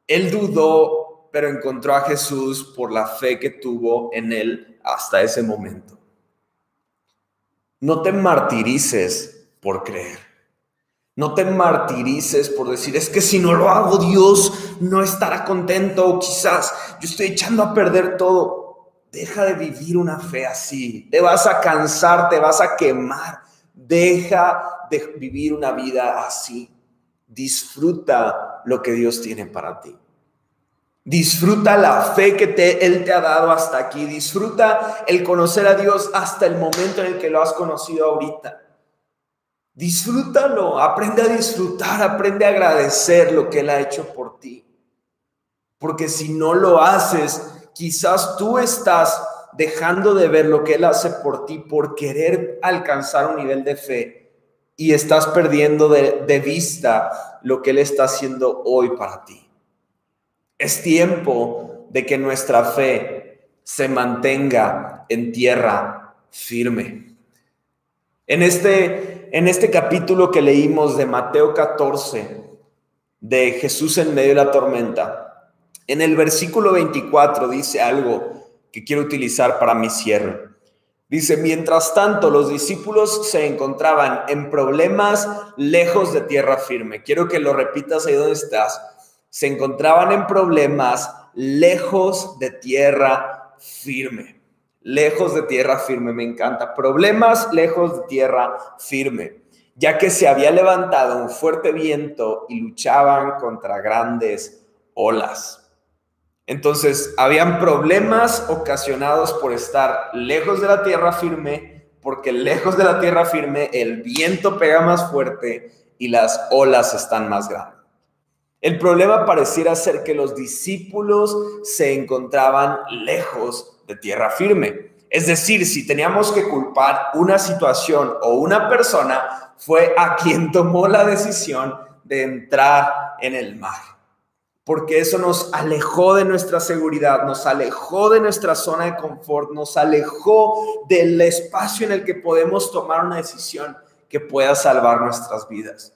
él 0.07 0.31
dudó, 0.31 1.29
pero 1.31 1.49
encontró 1.49 1.95
a 1.95 2.01
Jesús 2.01 2.73
por 2.75 2.91
la 2.91 3.07
fe 3.07 3.39
que 3.39 3.49
tuvo 3.49 4.09
en 4.13 4.31
él 4.31 4.79
hasta 4.83 5.21
ese 5.21 5.41
momento. 5.41 5.94
No 7.79 8.01
te 8.01 8.11
martirices 8.11 9.47
por 9.59 9.83
creer. 9.83 10.19
No 11.15 11.33
te 11.33 11.45
martirices 11.45 12.49
por 12.49 12.69
decir, 12.69 12.95
es 12.97 13.09
que 13.09 13.21
si 13.21 13.39
no 13.39 13.53
lo 13.53 13.69
hago, 13.69 13.97
Dios 13.97 14.51
no 14.81 15.01
estará 15.01 15.45
contento 15.45 16.05
o 16.05 16.19
quizás 16.19 16.73
yo 16.99 17.07
estoy 17.07 17.27
echando 17.27 17.63
a 17.63 17.73
perder 17.73 18.17
todo. 18.17 18.91
Deja 19.11 19.45
de 19.45 19.53
vivir 19.53 19.95
una 19.95 20.19
fe 20.19 20.45
así. 20.45 21.07
Te 21.09 21.21
vas 21.21 21.47
a 21.47 21.61
cansar, 21.61 22.27
te 22.27 22.37
vas 22.37 22.59
a 22.59 22.75
quemar. 22.75 23.41
Deja 23.73 24.87
de 24.89 25.15
vivir 25.17 25.53
una 25.53 25.71
vida 25.71 26.25
así. 26.25 26.69
Disfruta 27.25 28.61
lo 28.65 28.81
que 28.81 28.91
Dios 28.91 29.21
tiene 29.21 29.45
para 29.45 29.79
ti. 29.79 29.97
Disfruta 31.05 31.77
la 31.77 32.01
fe 32.01 32.35
que 32.35 32.47
te, 32.47 32.83
Él 32.83 33.05
te 33.05 33.13
ha 33.13 33.21
dado 33.21 33.51
hasta 33.51 33.77
aquí. 33.77 34.05
Disfruta 34.05 35.05
el 35.07 35.23
conocer 35.23 35.67
a 35.67 35.75
Dios 35.75 36.09
hasta 36.13 36.47
el 36.47 36.57
momento 36.57 37.01
en 37.01 37.13
el 37.13 37.17
que 37.19 37.29
lo 37.29 37.41
has 37.41 37.53
conocido 37.53 38.07
ahorita. 38.07 38.63
Disfrútalo, 39.73 40.79
aprende 40.79 41.21
a 41.21 41.27
disfrutar, 41.27 42.01
aprende 42.01 42.45
a 42.45 42.49
agradecer 42.49 43.33
lo 43.33 43.49
que 43.49 43.59
Él 43.59 43.69
ha 43.69 43.79
hecho 43.79 44.13
por 44.13 44.39
ti. 44.39 44.65
Porque 45.77 46.09
si 46.09 46.29
no 46.29 46.53
lo 46.53 46.81
haces, 46.81 47.41
quizás 47.73 48.37
tú 48.37 48.57
estás 48.57 49.21
dejando 49.53 50.15
de 50.15 50.27
ver 50.27 50.47
lo 50.47 50.63
que 50.63 50.75
Él 50.75 50.85
hace 50.85 51.09
por 51.09 51.45
ti 51.45 51.59
por 51.59 51.93
querer 51.93 52.59
alcanzar 52.63 53.27
un 53.27 53.35
nivel 53.35 53.63
de 53.63 53.75
fe 53.75 54.31
y 54.75 54.93
estás 54.93 55.27
perdiendo 55.27 55.87
de, 55.87 56.41
vista 56.43 57.39
lo 57.43 57.61
que 57.61 57.69
Él 57.69 57.77
está 57.77 58.05
haciendo 58.05 58.63
hoy 58.65 58.97
para 58.97 59.23
ti. 59.23 59.44
Es 60.57 60.81
tiempo 60.83 61.87
de 61.89 62.05
que 62.05 62.17
nuestra 62.17 62.63
fe 62.63 63.49
se 63.63 63.87
mantenga 63.89 65.05
en 65.09 65.31
tierra 65.31 66.15
firme. 66.29 67.15
En 68.27 68.41
este, 68.41 69.29
en 69.31 69.47
este 69.47 69.69
capítulo 69.69 70.31
que 70.31 70.41
leímos 70.41 70.97
de 70.97 71.05
Mateo 71.05 71.53
14, 71.53 72.43
de 73.19 73.51
Jesús 73.53 73.97
en 73.97 74.13
medio 74.13 74.29
de 74.29 74.35
la 74.35 74.51
tormenta, 74.51 75.51
en 75.87 76.01
el 76.01 76.15
versículo 76.15 76.73
24 76.73 77.47
dice 77.47 77.81
algo 77.81 78.49
que 78.71 78.83
quiero 78.83 79.03
utilizar 79.03 79.59
para 79.59 79.75
mi 79.75 79.89
cierre. 79.89 80.49
Dice, 81.07 81.37
mientras 81.37 81.93
tanto 81.93 82.31
los 82.31 82.49
discípulos 82.49 83.29
se 83.29 83.45
encontraban 83.45 84.23
en 84.27 84.49
problemas 84.49 85.29
lejos 85.55 86.13
de 86.13 86.21
tierra 86.21 86.57
firme. 86.57 87.03
Quiero 87.03 87.27
que 87.27 87.39
lo 87.39 87.53
repitas 87.53 88.07
ahí 88.07 88.15
donde 88.15 88.33
estás. 88.33 88.81
Se 89.35 89.47
encontraban 89.47 90.13
en 90.13 90.27
problemas 90.27 91.13
lejos 91.33 92.39
de 92.39 92.51
tierra 92.51 93.53
firme. 93.59 94.39
Lejos 94.79 95.35
de 95.35 95.41
tierra 95.41 95.77
firme, 95.77 96.13
me 96.13 96.23
encanta. 96.23 96.73
Problemas 96.73 97.51
lejos 97.51 97.97
de 97.97 98.07
tierra 98.07 98.57
firme, 98.79 99.41
ya 99.75 99.97
que 99.97 100.09
se 100.09 100.29
había 100.29 100.51
levantado 100.51 101.21
un 101.21 101.29
fuerte 101.29 101.73
viento 101.73 102.45
y 102.47 102.61
luchaban 102.61 103.37
contra 103.37 103.81
grandes 103.81 104.65
olas. 104.93 105.69
Entonces, 106.47 107.13
habían 107.17 107.59
problemas 107.59 108.45
ocasionados 108.47 109.33
por 109.33 109.51
estar 109.51 110.11
lejos 110.13 110.61
de 110.61 110.67
la 110.67 110.81
tierra 110.81 111.11
firme, 111.11 111.89
porque 112.01 112.31
lejos 112.31 112.77
de 112.77 112.85
la 112.85 113.01
tierra 113.01 113.25
firme 113.25 113.69
el 113.73 114.01
viento 114.01 114.57
pega 114.57 114.79
más 114.79 115.11
fuerte 115.11 115.73
y 115.97 116.07
las 116.07 116.39
olas 116.51 116.93
están 116.93 117.27
más 117.27 117.49
grandes. 117.49 117.84
El 118.65 118.79
problema 118.79 119.27
pareciera 119.27 119.75
ser 119.75 120.03
que 120.03 120.15
los 120.15 120.33
discípulos 120.33 121.37
se 121.61 121.93
encontraban 121.93 122.79
lejos 123.05 123.77
de 123.85 123.95
tierra 123.95 124.31
firme. 124.31 124.95
Es 125.07 125.27
decir, 125.27 125.67
si 125.67 125.85
teníamos 125.85 126.31
que 126.31 126.49
culpar 126.49 127.11
una 127.13 127.37
situación 127.37 128.15
o 128.23 128.33
una 128.37 128.67
persona, 128.67 129.53
fue 129.59 129.93
a 129.95 130.15
quien 130.15 130.51
tomó 130.51 130.87
la 130.87 131.03
decisión 131.03 131.75
de 132.03 132.23
entrar 132.23 132.91
en 133.21 133.35
el 133.35 133.55
mar 133.55 133.79
porque 134.63 134.97
eso 134.97 135.19
nos 135.19 135.53
alejó 135.53 136.15
de 136.15 136.25
nuestra 136.25 136.59
seguridad, 136.59 137.23
nos 137.23 137.45
alejó 137.45 138.09
de 138.09 138.19
nuestra 138.19 138.55
zona 138.55 138.85
de 138.85 138.95
confort, 138.95 139.51
nos 139.51 139.77
alejó 139.77 140.83
del 140.89 141.21
espacio 141.21 141.85
en 141.85 141.91
el 141.91 142.03
que 142.03 142.15
podemos 142.15 142.71
tomar 142.71 143.05
una 143.05 143.17
decisión 143.17 143.77
que 144.09 144.19
pueda 144.19 144.55
salvar 144.55 145.01
nuestras 145.01 145.47
vidas. 145.47 145.94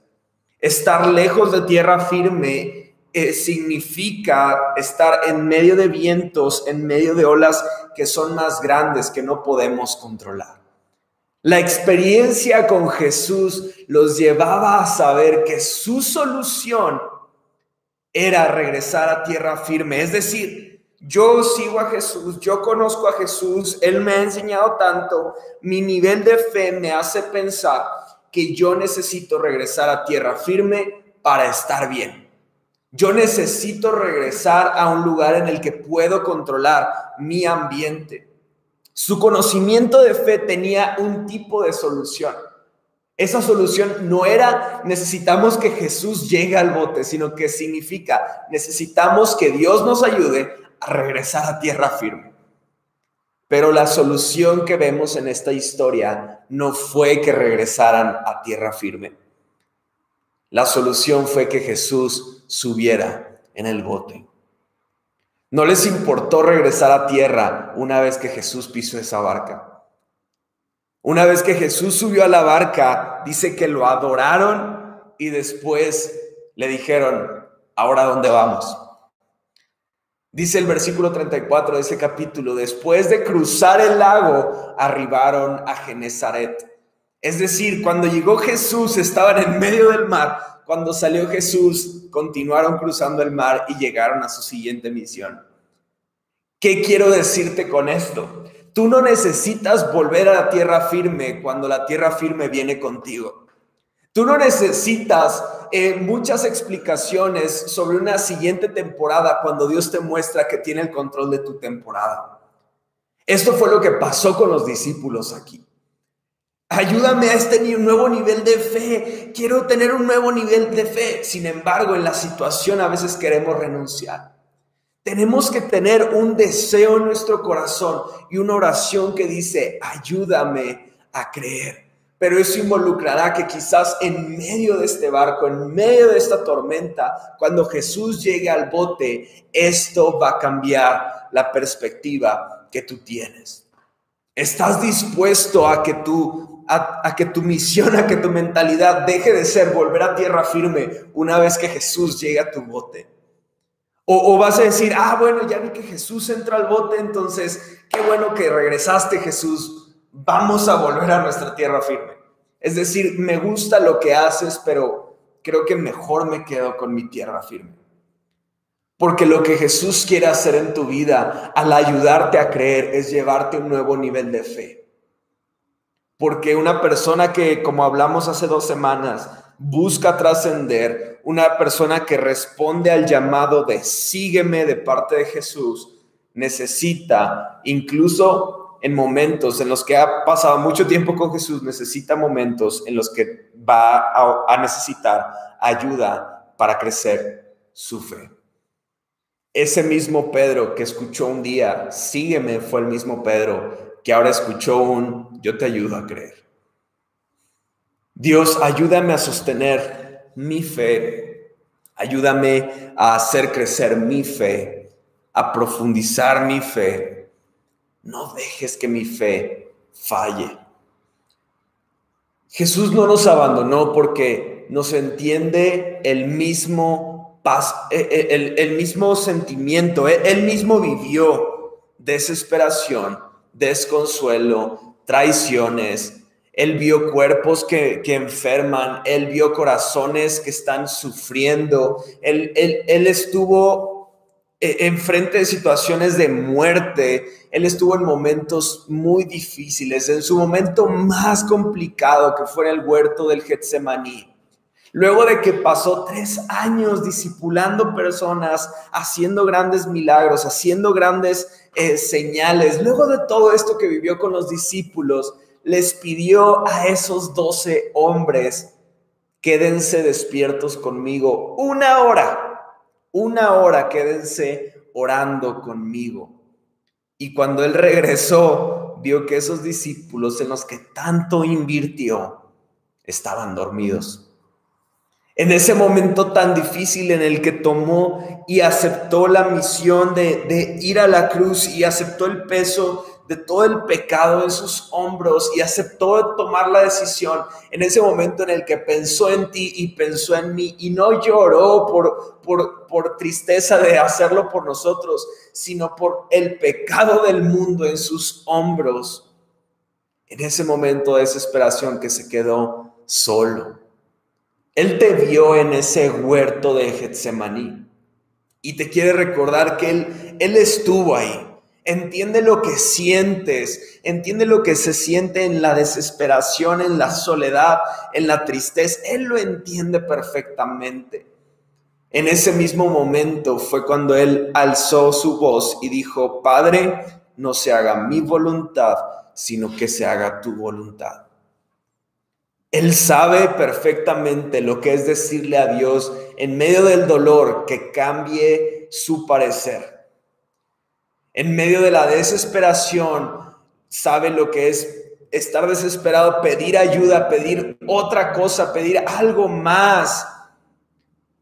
Estar 0.59 1.07
lejos 1.07 1.51
de 1.53 1.61
tierra 1.61 1.99
firme 2.01 2.95
eh, 3.13 3.33
significa 3.33 4.73
estar 4.75 5.21
en 5.27 5.47
medio 5.47 5.75
de 5.75 5.87
vientos, 5.87 6.65
en 6.67 6.85
medio 6.85 7.15
de 7.15 7.25
olas 7.25 7.63
que 7.95 8.05
son 8.05 8.35
más 8.35 8.61
grandes, 8.61 9.09
que 9.09 9.23
no 9.23 9.41
podemos 9.41 9.95
controlar. 9.95 10.59
La 11.41 11.59
experiencia 11.59 12.67
con 12.67 12.89
Jesús 12.89 13.73
los 13.87 14.17
llevaba 14.17 14.81
a 14.81 14.85
saber 14.85 15.45
que 15.45 15.61
su 15.61 16.01
solución 16.01 17.01
era 18.11 18.49
regresar 18.49 19.07
a 19.07 19.23
tierra 19.23 19.57
firme. 19.57 20.01
Es 20.01 20.11
decir, 20.11 20.85
yo 20.99 21.43
sigo 21.45 21.79
a 21.79 21.89
Jesús, 21.89 22.39
yo 22.41 22.61
conozco 22.61 23.07
a 23.07 23.13
Jesús, 23.13 23.77
Él 23.81 24.01
me 24.01 24.11
ha 24.11 24.23
enseñado 24.23 24.75
tanto, 24.77 25.33
mi 25.61 25.81
nivel 25.81 26.25
de 26.25 26.37
fe 26.37 26.73
me 26.73 26.91
hace 26.91 27.23
pensar 27.23 28.08
que 28.31 28.55
yo 28.55 28.75
necesito 28.75 29.37
regresar 29.39 29.89
a 29.89 30.05
tierra 30.05 30.35
firme 30.35 31.03
para 31.21 31.49
estar 31.49 31.89
bien. 31.89 32.29
Yo 32.91 33.13
necesito 33.13 33.91
regresar 33.91 34.71
a 34.75 34.89
un 34.89 35.03
lugar 35.03 35.35
en 35.35 35.47
el 35.47 35.61
que 35.61 35.71
puedo 35.71 36.23
controlar 36.23 36.89
mi 37.19 37.45
ambiente. 37.45 38.27
Su 38.93 39.19
conocimiento 39.19 40.01
de 40.01 40.15
fe 40.15 40.39
tenía 40.39 40.95
un 40.97 41.27
tipo 41.27 41.63
de 41.63 41.71
solución. 41.71 42.33
Esa 43.15 43.41
solución 43.41 44.09
no 44.09 44.25
era 44.25 44.81
necesitamos 44.85 45.57
que 45.57 45.71
Jesús 45.71 46.29
llegue 46.29 46.57
al 46.57 46.71
bote, 46.71 47.03
sino 47.03 47.35
que 47.35 47.49
significa 47.49 48.47
necesitamos 48.49 49.35
que 49.35 49.51
Dios 49.51 49.85
nos 49.85 50.03
ayude 50.03 50.53
a 50.79 50.93
regresar 50.93 51.45
a 51.45 51.59
tierra 51.59 51.89
firme. 51.89 52.28
Pero 53.49 53.71
la 53.71 53.87
solución 53.87 54.63
que 54.63 54.77
vemos 54.77 55.15
en 55.15 55.27
esta 55.27 55.51
historia 55.51 56.45
no 56.49 56.71
fue 56.71 57.19
que 57.19 57.31
regresaran 57.31 58.15
a 58.25 58.43
tierra 58.43 58.71
firme. 58.71 59.17
La 60.51 60.67
solución 60.67 61.27
fue 61.27 61.49
que 61.49 61.59
Jesús 61.59 62.45
subiera 62.45 63.41
en 63.55 63.65
el 63.65 63.83
bote. 63.83 64.25
No 65.49 65.65
les 65.65 65.87
importó 65.87 66.43
regresar 66.43 66.91
a 66.91 67.07
tierra 67.07 67.73
una 67.75 67.99
vez 68.01 68.19
que 68.19 68.29
Jesús 68.29 68.67
pisó 68.67 68.99
esa 68.99 69.19
barca. 69.19 69.83
Una 71.01 71.25
vez 71.25 71.41
que 71.41 71.55
Jesús 71.55 71.95
subió 71.95 72.23
a 72.23 72.27
la 72.27 72.43
barca, 72.43 73.23
dice 73.25 73.55
que 73.55 73.67
lo 73.67 73.87
adoraron 73.87 75.01
y 75.17 75.29
después 75.29 76.19
le 76.53 76.67
dijeron, 76.67 77.47
ahora 77.75 78.03
dónde 78.03 78.29
vamos. 78.29 78.77
Dice 80.31 80.59
el 80.59 80.67
versículo 80.67 81.11
34 81.11 81.75
de 81.75 81.81
ese 81.81 81.97
capítulo, 81.97 82.53
después 82.53 83.09
de 83.09 83.23
cruzar 83.23 83.81
el 83.81 83.97
lago, 83.97 84.75
arribaron 84.77 85.63
a 85.67 85.75
Genezaret. 85.75 86.69
Es 87.19 87.39
decir, 87.39 87.81
cuando 87.81 88.07
llegó 88.07 88.37
Jesús 88.37 88.97
estaban 88.97 89.41
en 89.41 89.59
medio 89.59 89.89
del 89.89 90.07
mar, 90.07 90.61
cuando 90.65 90.93
salió 90.93 91.27
Jesús 91.27 92.07
continuaron 92.11 92.77
cruzando 92.77 93.23
el 93.23 93.31
mar 93.31 93.65
y 93.69 93.77
llegaron 93.79 94.21
a 94.23 94.29
su 94.29 94.43
siguiente 94.43 94.91
misión. 94.91 95.41
¿Qué 96.59 96.83
quiero 96.83 97.09
decirte 97.09 97.67
con 97.67 97.89
esto? 97.89 98.45
Tú 98.73 98.87
no 98.87 99.01
necesitas 99.01 99.91
volver 99.91 100.29
a 100.29 100.33
la 100.33 100.49
tierra 100.49 100.89
firme 100.89 101.41
cuando 101.41 101.67
la 101.67 101.87
tierra 101.87 102.11
firme 102.11 102.49
viene 102.49 102.79
contigo. 102.79 103.47
Tú 104.19 104.25
no 104.25 104.37
necesitas 104.37 105.41
eh, 105.71 105.95
muchas 105.95 106.43
explicaciones 106.43 107.71
sobre 107.71 107.95
una 107.95 108.17
siguiente 108.17 108.67
temporada 108.67 109.39
cuando 109.41 109.65
Dios 109.65 109.89
te 109.89 110.01
muestra 110.01 110.45
que 110.45 110.57
tiene 110.57 110.81
el 110.81 110.91
control 110.91 111.31
de 111.31 111.39
tu 111.39 111.57
temporada. 111.57 112.41
Esto 113.25 113.53
fue 113.53 113.71
lo 113.71 113.79
que 113.79 113.91
pasó 113.91 114.35
con 114.35 114.49
los 114.49 114.65
discípulos 114.65 115.31
aquí. 115.31 115.65
Ayúdame 116.67 117.29
a 117.29 117.35
este 117.35 117.61
nuevo 117.77 118.09
nivel 118.09 118.43
de 118.43 118.57
fe. 118.57 119.31
Quiero 119.33 119.65
tener 119.65 119.93
un 119.93 120.05
nuevo 120.05 120.33
nivel 120.33 120.75
de 120.75 120.83
fe. 120.83 121.23
Sin 121.23 121.45
embargo, 121.45 121.95
en 121.95 122.03
la 122.03 122.13
situación 122.13 122.81
a 122.81 122.89
veces 122.89 123.15
queremos 123.15 123.57
renunciar. 123.57 124.35
Tenemos 125.01 125.49
que 125.49 125.61
tener 125.61 126.13
un 126.13 126.35
deseo 126.35 126.97
en 126.97 127.05
nuestro 127.05 127.41
corazón 127.41 128.01
y 128.29 128.37
una 128.37 128.55
oración 128.55 129.15
que 129.15 129.27
dice, 129.27 129.79
ayúdame 129.81 130.97
a 131.13 131.31
creer. 131.31 131.88
Pero 132.19 132.37
eso 132.37 132.59
involucrará 132.59 133.33
que 133.33 133.47
quizás 133.47 133.97
en 134.01 134.37
medio 134.37 134.77
de 134.77 134.85
este 134.85 135.09
barco, 135.09 135.47
en 135.47 135.73
medio 135.73 136.09
de 136.09 136.17
esta 136.17 136.43
tormenta, 136.43 137.35
cuando 137.39 137.65
Jesús 137.65 138.21
llegue 138.21 138.49
al 138.49 138.69
bote, 138.69 139.47
esto 139.53 140.19
va 140.19 140.31
a 140.31 140.39
cambiar 140.39 141.29
la 141.31 141.51
perspectiva 141.51 142.67
que 142.69 142.81
tú 142.81 142.97
tienes. 142.97 143.65
¿Estás 144.35 144.81
dispuesto 144.81 145.67
a 145.67 145.81
que 145.81 145.95
a, 146.69 147.15
que 147.15 147.25
tu 147.25 147.41
misión, 147.41 147.95
a 147.95 148.05
que 148.05 148.17
tu 148.17 148.29
mentalidad 148.29 149.05
deje 149.05 149.33
de 149.33 149.43
ser 149.43 149.73
volver 149.73 150.03
a 150.03 150.15
tierra 150.15 150.43
firme 150.43 150.89
una 151.13 151.39
vez 151.39 151.57
que 151.57 151.67
Jesús 151.67 152.19
llegue 152.19 152.39
a 152.39 152.51
tu 152.51 152.61
bote. 152.61 153.09
O, 154.05 154.35
o, 154.35 154.37
vas 154.37 154.59
a 154.59 154.63
decir, 154.63 154.93
ah, 154.95 155.17
bueno, 155.19 155.47
ya 155.47 155.57
vi 155.59 155.69
que 155.69 155.83
Jesús 155.83 156.29
entra 156.29 156.57
al 156.57 156.67
bote, 156.67 156.97
entonces 156.97 157.79
qué 157.89 158.01
bueno 158.01 158.33
que 158.33 158.49
regresaste 158.49 159.19
Jesús, 159.19 159.88
vamos 160.25 160.67
a 160.67 160.75
volver 160.75 161.11
a 161.11 161.21
nuestra 161.21 161.55
tierra 161.55 161.81
firme. 161.81 162.13
Es 162.59 162.75
decir, 162.75 163.17
me 163.17 163.37
gusta 163.37 163.79
lo 163.79 163.99
que 163.99 164.13
haces, 164.13 164.61
pero 164.65 165.17
creo 165.41 165.65
que 165.65 165.75
mejor 165.75 166.29
me 166.29 166.43
quedo 166.43 166.75
con 166.77 166.93
mi 166.93 167.09
tierra 167.09 167.41
firme. 167.41 167.77
Porque 168.97 169.25
lo 169.25 169.43
que 169.43 169.55
Jesús 169.55 170.05
quiere 170.05 170.27
hacer 170.27 170.55
en 170.55 170.73
tu 170.73 170.85
vida 170.85 171.53
al 171.55 171.71
ayudarte 171.71 172.37
a 172.37 172.49
creer 172.49 172.93
es 172.93 173.09
llevarte 173.09 173.57
un 173.57 173.69
nuevo 173.69 173.95
nivel 173.95 174.31
de 174.31 174.43
fe. 174.43 174.89
Porque 176.17 176.57
una 176.57 176.81
persona 176.81 177.31
que, 177.31 177.63
como 177.63 177.85
hablamos 177.85 178.27
hace 178.27 178.47
dos 178.47 178.67
semanas, 178.67 179.29
busca 179.57 180.17
trascender, 180.17 181.21
una 181.23 181.57
persona 181.57 182.05
que 182.05 182.17
responde 182.17 182.91
al 182.91 183.05
llamado 183.05 183.63
de 183.63 183.83
sígueme 183.83 184.65
de 184.65 184.75
parte 184.75 185.15
de 185.15 185.25
Jesús, 185.25 185.95
necesita, 186.33 187.61
incluso 187.63 188.68
en 188.81 188.95
momentos 188.95 189.59
en 189.61 189.69
los 189.69 189.83
que 189.83 189.97
ha 189.97 190.23
pasado 190.25 190.57
mucho 190.59 190.87
tiempo 190.87 191.15
con 191.15 191.31
Jesús, 191.31 191.63
necesita 191.63 192.15
momentos 192.15 192.83
en 192.85 192.95
los 192.95 193.09
que 193.09 193.51
va 193.67 194.45
a, 194.47 194.57
necesitar 194.61 195.31
ayuda 195.59 196.53
para 196.57 196.77
crecer 196.77 197.55
su 197.73 198.01
fe. 198.01 198.29
Ese 199.53 199.83
mismo 199.83 200.31
Pedro 200.31 200.75
que 200.75 200.83
escuchó 200.83 201.27
un 201.27 201.43
día, 201.43 201.91
sígueme, 201.91 202.59
fue 202.59 202.81
el 202.81 202.87
mismo 202.87 203.23
Pedro 203.23 203.99
que 204.03 204.13
ahora 204.13 204.29
escuchó 204.29 204.77
un 204.77 205.41
yo 205.41 205.57
te 205.57 205.65
ayudo 205.65 205.95
a 205.95 206.05
creer. 206.05 206.45
Dios, 208.13 208.59
ayúdame 208.61 209.13
a 209.13 209.17
sostener 209.17 210.31
mi 210.35 210.61
fe, 210.61 211.55
ayúdame 211.95 212.93
a 212.95 213.15
hacer 213.15 213.51
crecer 213.51 213.95
mi 213.97 214.23
fe, 214.23 214.89
a 215.33 215.53
profundizar 215.53 216.45
mi 216.45 216.59
fe. 216.59 217.28
No 218.03 218.33
dejes 218.33 218.77
que 218.77 218.87
mi 218.87 219.05
fe 219.05 219.71
falle. 219.93 220.57
Jesús 222.49 222.91
no 222.91 223.05
nos 223.05 223.27
abandonó 223.27 223.93
porque 223.93 224.65
nos 224.69 224.93
entiende 224.93 226.01
el 226.03 226.27
mismo 226.27 227.39
paz, 227.43 227.75
eh, 227.91 228.07
eh, 228.11 228.27
el, 228.31 228.59
el 228.59 228.75
mismo 228.75 229.15
sentimiento, 229.15 230.07
él 230.07 230.43
mismo 230.43 230.79
vivió 230.79 231.79
desesperación 231.97 233.29
desconsuelo, 233.59 234.95
traiciones. 235.05 236.23
Él 236.53 236.77
vio 236.77 237.11
cuerpos 237.11 237.63
que, 237.63 238.01
enferman, 238.05 239.01
él 239.05 239.27
vio 239.27 239.53
corazones 239.53 240.39
que 240.39 240.49
están 240.49 240.87
sufriendo, 240.87 242.03
él, 242.21 242.51
él, 242.55 243.07
estuvo 243.07 243.98
eh, 243.98 243.98
enfrente 244.59 245.37
de 245.37 245.45
situaciones 245.45 246.17
de 246.17 246.27
muerte, 246.27 247.47
él 247.51 247.65
estuvo 247.65 247.95
en 247.95 248.03
momentos 248.03 248.85
muy 248.89 249.23
difíciles, 249.23 250.09
en 250.09 250.21
su 250.21 250.37
momento 250.37 250.87
más 250.87 251.43
complicado 251.45 252.35
que 252.35 252.45
fue 252.45 252.69
el 252.69 252.81
huerto 252.81 253.27
del 253.27 253.41
Getsemaní. 253.41 254.29
Luego 254.91 255.25
de 255.25 255.41
que 255.41 255.53
pasó 255.53 256.05
tres 256.05 256.41
años 256.49 257.03
discipulando 257.03 257.95
personas, 257.95 258.73
haciendo 258.91 259.45
grandes 259.45 259.85
milagros, 259.85 260.45
haciendo 260.45 260.93
grandes 260.93 261.47
eh, 261.75 261.97
señales, 261.97 262.81
luego 262.81 263.05
de 263.05 263.19
todo 263.27 263.53
esto 263.53 263.77
que 263.77 263.87
vivió 263.87 264.17
con 264.17 264.31
los 264.31 264.49
discípulos, 264.49 265.35
les 265.63 265.93
pidió 265.93 266.67
a 266.67 266.87
esos 266.87 267.35
doce 267.35 267.91
hombres, 267.93 268.73
quédense 269.41 270.01
despiertos 270.01 270.75
conmigo 270.75 271.55
una 271.55 271.99
hora, 271.99 272.48
una 273.11 273.53
hora 273.53 273.89
quédense 273.89 274.89
orando 274.93 275.61
conmigo. 275.61 276.41
Y 277.17 277.33
cuando 277.33 277.63
él 277.63 277.73
regresó, 277.73 278.99
vio 279.01 279.25
que 279.25 279.37
esos 279.37 279.63
discípulos 279.63 280.39
en 280.41 280.49
los 280.49 280.65
que 280.65 280.77
tanto 280.77 281.43
invirtió 281.43 282.41
estaban 283.03 283.55
dormidos 283.55 284.29
en 285.39 285.53
ese 285.53 285.73
momento 285.73 286.33
tan 286.33 286.53
difícil 286.53 287.11
en 287.11 287.21
el 287.21 287.41
que 287.41 287.53
tomó 287.53 288.43
y 288.45 288.59
aceptó 288.59 289.29
la 289.29 289.45
misión 289.45 290.13
de, 290.13 290.77
ir 290.81 290.99
a 290.99 291.07
la 291.07 291.29
cruz 291.29 291.69
y 291.69 291.85
aceptó 291.85 292.25
el 292.25 292.43
peso 292.43 293.18
de 293.29 293.37
todo 293.37 293.63
el 293.63 293.83
pecado 293.83 294.43
en 294.43 294.51
sus 294.51 294.89
hombros 294.91 295.51
y 295.55 295.61
aceptó 295.61 296.35
tomar 296.35 296.67
la 296.69 296.83
decisión 296.83 297.43
en 297.71 297.81
ese 297.81 298.01
momento 298.01 298.43
en 298.43 298.49
el 298.49 298.65
que 298.65 298.77
pensó 298.77 299.29
en 299.29 299.49
ti 299.49 299.71
y 299.77 299.95
pensó 299.95 300.35
en 300.35 300.53
mí 300.53 300.75
y 300.79 300.89
no 300.89 301.21
lloró 301.21 301.85
por, 301.85 302.41
por, 302.41 302.87
por 302.87 303.15
tristeza 303.15 303.77
de 303.77 303.97
hacerlo 303.97 304.49
por 304.49 304.65
nosotros, 304.65 305.25
sino 305.53 305.95
por 305.95 306.25
el 306.29 306.59
pecado 306.59 307.23
del 307.23 307.41
mundo 307.41 307.85
en 307.85 307.97
sus 307.97 308.43
hombros. 308.45 309.31
En 310.27 310.41
ese 310.41 310.65
momento 310.65 311.15
de 311.15 311.21
desesperación 311.21 312.01
que 312.01 312.09
se 312.09 312.27
quedó 312.27 312.93
solo 313.05 313.79
él 314.79 314.97
te 314.97 315.11
vio 315.11 315.57
en 315.57 315.73
ese 315.73 316.09
huerto 316.09 316.73
de 316.73 316.91
Getsemaní 316.91 317.85
y 318.61 318.77
te 318.77 318.89
quiere 318.89 319.11
recordar 319.11 319.75
que 319.75 319.89
Él, 319.89 320.37
Él 320.39 320.55
estuvo 320.55 321.17
ahí. 321.17 321.48
Entiende 321.85 322.41
lo 322.41 322.61
que 322.61 322.77
sientes, 322.77 323.99
entiende 324.03 324.45
lo 324.45 324.63
que 324.63 324.75
se 324.75 324.93
siente 324.93 325.45
en 325.45 325.61
la 325.61 325.73
desesperación, 325.73 326.81
en 326.81 326.97
la 326.99 327.11
soledad, 327.11 327.79
en 328.13 328.27
la 328.27 328.45
tristeza. 328.45 328.99
Él 329.05 329.23
lo 329.23 329.37
entiende 329.37 329.99
perfectamente. 329.99 331.25
En 332.11 332.27
ese 332.27 332.51
mismo 332.51 332.87
momento 332.87 333.59
fue 333.59 333.85
cuando 333.85 334.15
Él 334.15 334.51
alzó 334.53 335.13
su 335.13 335.39
voz 335.39 335.77
y 335.81 335.89
dijo, 335.89 336.41
Padre, 336.41 337.05
no 337.37 337.53
se 337.53 337.71
haga 337.71 337.95
mi 337.95 338.19
voluntad, 338.19 338.97
sino 339.33 339.75
que 339.75 339.87
se 339.87 340.05
haga 340.05 340.41
tu 340.41 340.55
voluntad. 340.55 341.27
Él 342.71 342.93
sabe 342.93 343.47
perfectamente 343.49 344.61
lo 344.61 344.79
que 344.79 344.93
es 344.93 345.07
decirle 345.07 345.57
a 345.57 345.73
Dios 345.73 346.11
en 346.37 346.57
medio 346.57 346.83
del 346.83 347.07
dolor 347.07 347.65
que 347.65 347.91
cambie 347.91 348.87
su 348.91 349.25
parecer. 349.25 349.98
En 351.33 351.55
medio 351.55 351.81
de 351.81 351.91
la 351.91 352.07
desesperación, 352.07 353.55
sabe 353.87 354.29
lo 354.29 354.51
que 354.51 354.69
es 354.69 355.05
estar 355.31 355.67
desesperado, 355.67 356.41
pedir 356.41 356.77
ayuda, 356.77 357.29
pedir 357.29 357.77
otra 357.87 358.33
cosa, 358.33 358.73
pedir 358.73 359.03
algo 359.05 359.47
más, 359.47 360.27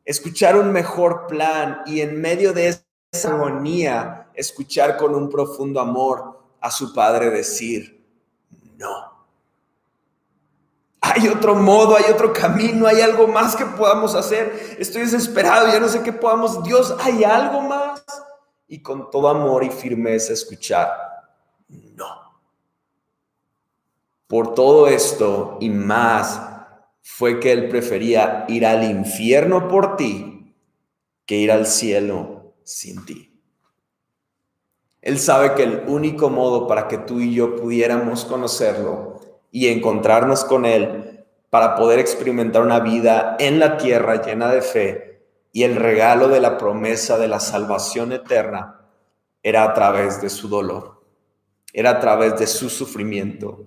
escuchar 0.04 0.58
un 0.58 0.72
mejor 0.72 1.28
plan 1.28 1.82
y 1.86 2.02
en 2.02 2.20
medio 2.20 2.54
de 2.54 2.78
esa 3.12 3.30
agonía, 3.30 4.28
escuchar 4.34 4.98
con 4.98 5.16
un 5.16 5.30
profundo 5.30 5.80
amor 5.80 6.40
a 6.60 6.70
su 6.70 6.94
padre 6.94 7.30
decir, 7.30 8.06
no 8.78 9.18
hay 11.18 11.28
otro 11.28 11.56
modo, 11.56 11.96
hay 11.96 12.12
otro 12.12 12.34
camino, 12.34 12.88
hay 12.88 13.02
algo 13.02 13.28
más 13.28 13.56
que 13.56 13.66
podamos 13.66 14.16
hacer. 14.16 14.78
Estoy 14.80 15.04
desesperado, 15.04 15.68
ya 15.68 15.80
no 15.80 15.88
sé 15.88 16.02
qué 16.04 16.12
podamos. 16.14 16.64
Dios, 16.64 16.96
hay 17.00 17.24
algo 17.24 17.62
más. 17.62 18.04
Y 18.68 18.82
con 18.82 19.10
todo 19.10 19.30
amor 19.30 19.64
y 19.64 19.70
firmeza 19.70 20.34
escuchar, 20.34 20.90
no. 21.70 22.06
Por 24.28 24.54
todo 24.54 24.88
esto 24.88 25.58
y 25.62 25.70
más 25.70 26.42
fue 27.02 27.40
que 27.40 27.54
Él 27.54 27.70
prefería 27.70 28.46
ir 28.50 28.66
al 28.66 28.84
infierno 28.84 29.68
por 29.70 29.96
ti 29.96 30.54
que 31.26 31.36
ir 31.36 31.52
al 31.52 31.66
cielo 31.66 32.54
sin 32.64 33.06
ti. 33.06 33.40
Él 35.02 35.20
sabe 35.20 35.54
que 35.54 35.64
el 35.64 35.84
único 35.88 36.30
modo 36.30 36.68
para 36.68 36.88
que 36.88 36.98
tú 36.98 37.22
y 37.22 37.34
yo 37.34 37.56
pudiéramos 37.56 38.26
conocerlo 38.26 39.22
y 39.52 39.68
encontrarnos 39.68 40.44
con 40.44 40.66
Él 40.66 41.26
para 41.50 41.76
poder 41.76 42.00
experimentar 42.00 42.62
una 42.62 42.80
vida 42.80 43.38
en 43.40 43.60
la 43.60 43.78
tierra 43.78 44.22
llena 44.22 44.52
de 44.52 44.62
fe 44.62 45.07
y 45.58 45.64
el 45.64 45.76
regalo 45.76 46.28
de 46.28 46.40
la 46.40 46.56
promesa 46.56 47.18
de 47.18 47.28
la 47.28 47.40
salvación 47.40 48.12
eterna 48.12 48.80
era 49.42 49.64
a 49.64 49.74
través 49.74 50.22
de 50.22 50.30
su 50.30 50.48
dolor, 50.48 51.02
era 51.74 51.90
a 51.90 52.00
través 52.00 52.38
de 52.38 52.46
su 52.46 52.70
sufrimiento. 52.70 53.66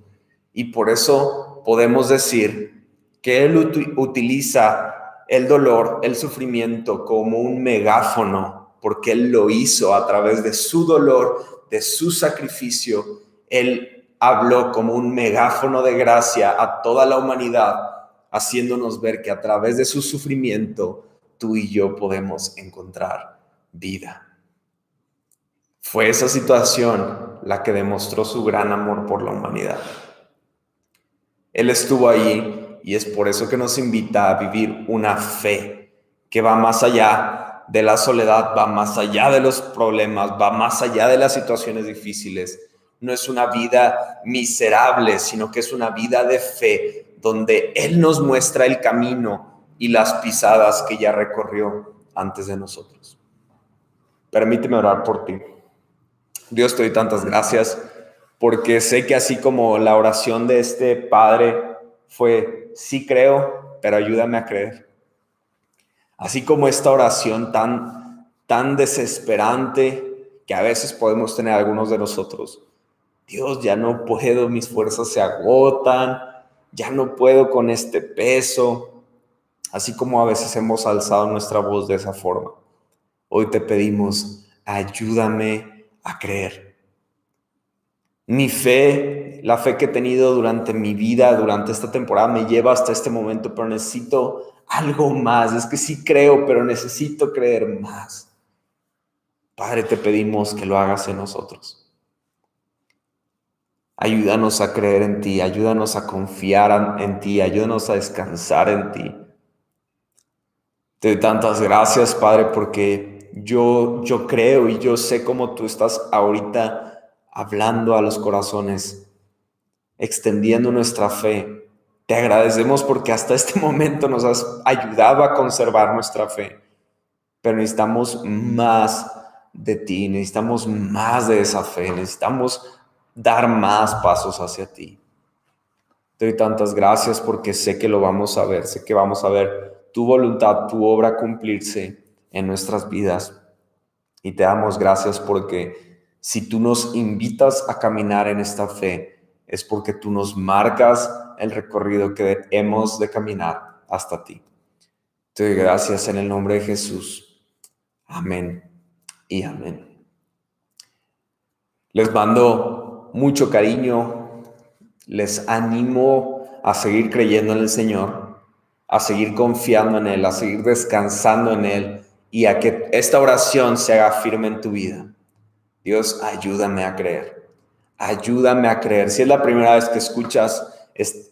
Y 0.52 0.66
por 0.66 0.88
eso 0.88 1.64
podemos 1.66 2.08
decir 2.08 2.86
que 3.20 3.44
Él 3.44 3.56
utiliza 3.96 5.24
el 5.26 5.48
dolor, 5.48 5.98
el 6.04 6.14
sufrimiento 6.14 7.04
como 7.04 7.38
un 7.38 7.60
megáfono, 7.60 8.76
porque 8.80 9.10
Él 9.10 9.32
lo 9.32 9.50
hizo 9.50 9.92
a 9.92 10.06
través 10.06 10.44
de 10.44 10.52
su 10.52 10.86
dolor, 10.86 11.66
de 11.72 11.82
su 11.82 12.12
sacrificio. 12.12 13.04
Él 13.48 14.14
habló 14.20 14.70
como 14.70 14.94
un 14.94 15.12
megáfono 15.12 15.82
de 15.82 15.94
gracia 15.94 16.54
a 16.56 16.82
toda 16.82 17.04
la 17.04 17.18
humanidad, 17.18 17.74
haciéndonos 18.30 19.00
ver 19.00 19.22
que 19.22 19.32
a 19.32 19.40
través 19.40 19.76
de 19.76 19.84
su 19.84 20.00
sufrimiento 20.02 21.09
tú 21.40 21.56
y 21.56 21.68
yo 21.68 21.96
podemos 21.96 22.56
encontrar 22.58 23.40
vida. 23.72 24.28
Fue 25.80 26.10
esa 26.10 26.28
situación 26.28 27.40
la 27.42 27.62
que 27.62 27.72
demostró 27.72 28.26
su 28.26 28.44
gran 28.44 28.70
amor 28.70 29.06
por 29.06 29.22
la 29.22 29.32
humanidad. 29.32 29.80
Él 31.52 31.70
estuvo 31.70 32.10
ahí 32.10 32.78
y 32.84 32.94
es 32.94 33.06
por 33.06 33.26
eso 33.26 33.48
que 33.48 33.56
nos 33.56 33.78
invita 33.78 34.30
a 34.30 34.34
vivir 34.34 34.84
una 34.86 35.16
fe 35.16 35.94
que 36.28 36.42
va 36.42 36.54
más 36.56 36.82
allá 36.82 37.64
de 37.68 37.82
la 37.82 37.96
soledad, 37.96 38.54
va 38.56 38.66
más 38.66 38.98
allá 38.98 39.30
de 39.30 39.40
los 39.40 39.62
problemas, 39.62 40.32
va 40.32 40.50
más 40.50 40.82
allá 40.82 41.08
de 41.08 41.16
las 41.16 41.32
situaciones 41.32 41.86
difíciles. 41.86 42.60
No 43.00 43.14
es 43.14 43.28
una 43.30 43.46
vida 43.46 44.20
miserable, 44.26 45.18
sino 45.18 45.50
que 45.50 45.60
es 45.60 45.72
una 45.72 45.90
vida 45.90 46.22
de 46.24 46.38
fe 46.38 47.16
donde 47.16 47.72
Él 47.74 47.98
nos 47.98 48.20
muestra 48.20 48.66
el 48.66 48.80
camino 48.80 49.49
y 49.80 49.88
las 49.88 50.12
pisadas 50.16 50.82
que 50.82 50.98
ya 50.98 51.10
recorrió 51.10 51.94
antes 52.14 52.46
de 52.46 52.56
nosotros. 52.56 53.18
Permíteme 54.30 54.76
orar 54.76 55.02
por 55.02 55.24
ti. 55.24 55.40
Dios, 56.50 56.76
te 56.76 56.82
doy 56.82 56.92
tantas 56.92 57.24
gracias 57.24 57.80
porque 58.38 58.82
sé 58.82 59.06
que 59.06 59.14
así 59.14 59.38
como 59.38 59.78
la 59.78 59.96
oración 59.96 60.46
de 60.46 60.60
este 60.60 60.96
Padre 60.96 61.78
fue, 62.08 62.70
sí 62.74 63.06
creo, 63.06 63.78
pero 63.80 63.96
ayúdame 63.96 64.36
a 64.36 64.44
creer. 64.44 64.86
Así 66.18 66.44
como 66.44 66.68
esta 66.68 66.90
oración 66.90 67.50
tan, 67.50 68.30
tan 68.46 68.76
desesperante 68.76 70.42
que 70.46 70.52
a 70.52 70.60
veces 70.60 70.92
podemos 70.92 71.34
tener 71.34 71.54
algunos 71.54 71.88
de 71.88 71.96
nosotros. 71.96 72.62
Dios, 73.26 73.62
ya 73.62 73.76
no 73.76 74.04
puedo, 74.04 74.50
mis 74.50 74.68
fuerzas 74.68 75.08
se 75.08 75.22
agotan, 75.22 76.20
ya 76.70 76.90
no 76.90 77.16
puedo 77.16 77.48
con 77.48 77.70
este 77.70 78.02
peso. 78.02 78.99
Así 79.72 79.96
como 79.96 80.20
a 80.20 80.24
veces 80.24 80.54
hemos 80.56 80.86
alzado 80.86 81.26
nuestra 81.26 81.60
voz 81.60 81.86
de 81.86 81.94
esa 81.94 82.12
forma. 82.12 82.50
Hoy 83.28 83.46
te 83.50 83.60
pedimos, 83.60 84.46
ayúdame 84.64 85.88
a 86.02 86.18
creer. 86.18 86.76
Mi 88.26 88.48
fe, 88.48 89.40
la 89.42 89.58
fe 89.58 89.76
que 89.76 89.86
he 89.86 89.88
tenido 89.88 90.34
durante 90.34 90.72
mi 90.72 90.94
vida, 90.94 91.36
durante 91.36 91.72
esta 91.72 91.90
temporada, 91.90 92.28
me 92.28 92.46
lleva 92.46 92.72
hasta 92.72 92.92
este 92.92 93.10
momento, 93.10 93.54
pero 93.54 93.68
necesito 93.68 94.54
algo 94.68 95.10
más. 95.10 95.52
Es 95.52 95.66
que 95.66 95.76
sí 95.76 96.04
creo, 96.04 96.46
pero 96.46 96.64
necesito 96.64 97.32
creer 97.32 97.80
más. 97.80 98.30
Padre, 99.54 99.82
te 99.82 99.96
pedimos 99.96 100.54
que 100.54 100.64
lo 100.64 100.78
hagas 100.78 101.06
en 101.08 101.16
nosotros. 101.16 101.92
Ayúdanos 103.96 104.60
a 104.62 104.72
creer 104.72 105.02
en 105.02 105.20
ti, 105.20 105.40
ayúdanos 105.42 105.94
a 105.94 106.06
confiar 106.06 107.02
en 107.02 107.20
ti, 107.20 107.42
ayúdanos 107.42 107.90
a 107.90 107.94
descansar 107.94 108.70
en 108.70 108.92
ti. 108.92 109.19
Te 111.00 111.08
doy 111.08 111.18
tantas 111.18 111.62
gracias, 111.62 112.14
Padre, 112.14 112.50
porque 112.52 113.30
yo, 113.32 114.04
yo 114.04 114.26
creo 114.26 114.68
y 114.68 114.78
yo 114.78 114.98
sé 114.98 115.24
cómo 115.24 115.54
tú 115.54 115.64
estás 115.64 115.98
ahorita 116.12 117.10
hablando 117.32 117.96
a 117.96 118.02
los 118.02 118.18
corazones, 118.18 119.08
extendiendo 119.96 120.70
nuestra 120.70 121.08
fe. 121.08 121.66
Te 122.04 122.14
agradecemos 122.16 122.84
porque 122.84 123.12
hasta 123.12 123.32
este 123.32 123.58
momento 123.60 124.08
nos 124.08 124.24
has 124.24 124.44
ayudado 124.66 125.24
a 125.24 125.32
conservar 125.32 125.94
nuestra 125.94 126.28
fe, 126.28 126.60
pero 127.40 127.56
necesitamos 127.56 128.22
más 128.22 129.10
de 129.54 129.76
ti, 129.76 130.06
necesitamos 130.06 130.66
más 130.66 131.28
de 131.28 131.40
esa 131.40 131.64
fe, 131.64 131.90
necesitamos 131.92 132.78
dar 133.14 133.48
más 133.48 133.94
pasos 134.02 134.38
hacia 134.38 134.70
ti. 134.70 135.00
Te 136.18 136.26
doy 136.26 136.36
tantas 136.36 136.74
gracias 136.74 137.22
porque 137.22 137.54
sé 137.54 137.78
que 137.78 137.88
lo 137.88 138.00
vamos 138.00 138.36
a 138.36 138.44
ver, 138.44 138.66
sé 138.66 138.84
que 138.84 138.92
vamos 138.92 139.24
a 139.24 139.30
ver 139.30 139.69
tu 139.92 140.06
voluntad, 140.06 140.66
tu 140.68 140.84
obra 140.84 141.16
cumplirse 141.16 142.04
en 142.30 142.46
nuestras 142.46 142.88
vidas. 142.88 143.40
Y 144.22 144.32
te 144.32 144.42
damos 144.42 144.78
gracias 144.78 145.18
porque 145.18 146.04
si 146.20 146.48
tú 146.48 146.60
nos 146.60 146.94
invitas 146.94 147.64
a 147.68 147.78
caminar 147.78 148.28
en 148.28 148.40
esta 148.40 148.68
fe, 148.68 149.20
es 149.46 149.64
porque 149.64 149.94
tú 149.94 150.10
nos 150.10 150.36
marcas 150.36 151.10
el 151.38 151.50
recorrido 151.50 152.14
que 152.14 152.42
hemos 152.50 152.98
de 152.98 153.10
caminar 153.10 153.80
hasta 153.88 154.22
ti. 154.22 154.42
Te 155.32 155.44
doy 155.44 155.54
gracias 155.54 156.06
en 156.08 156.18
el 156.18 156.28
nombre 156.28 156.54
de 156.54 156.60
Jesús. 156.60 157.42
Amén 158.06 158.62
y 159.28 159.42
amén. 159.42 160.04
Les 161.92 162.12
mando 162.12 163.10
mucho 163.14 163.50
cariño, 163.50 164.42
les 165.06 165.48
animo 165.48 166.60
a 166.62 166.74
seguir 166.74 167.10
creyendo 167.10 167.52
en 167.52 167.58
el 167.58 167.68
Señor, 167.68 168.29
a 168.90 168.98
seguir 168.98 169.34
confiando 169.34 169.98
en 169.98 170.08
Él, 170.08 170.24
a 170.24 170.32
seguir 170.32 170.64
descansando 170.64 171.52
en 171.52 171.64
Él 171.64 172.04
y 172.28 172.46
a 172.46 172.58
que 172.58 172.88
esta 172.90 173.20
oración 173.20 173.78
se 173.78 173.92
haga 173.92 174.20
firme 174.20 174.48
en 174.48 174.60
tu 174.60 174.72
vida. 174.72 175.06
Dios, 175.84 176.20
ayúdame 176.24 176.84
a 176.84 176.96
creer. 176.96 177.48
Ayúdame 177.96 178.66
a 178.68 178.80
creer. 178.80 179.10
Si 179.10 179.22
es 179.22 179.28
la 179.28 179.42
primera 179.42 179.76
vez 179.76 179.88
que 179.88 179.98
escuchas 179.98 180.66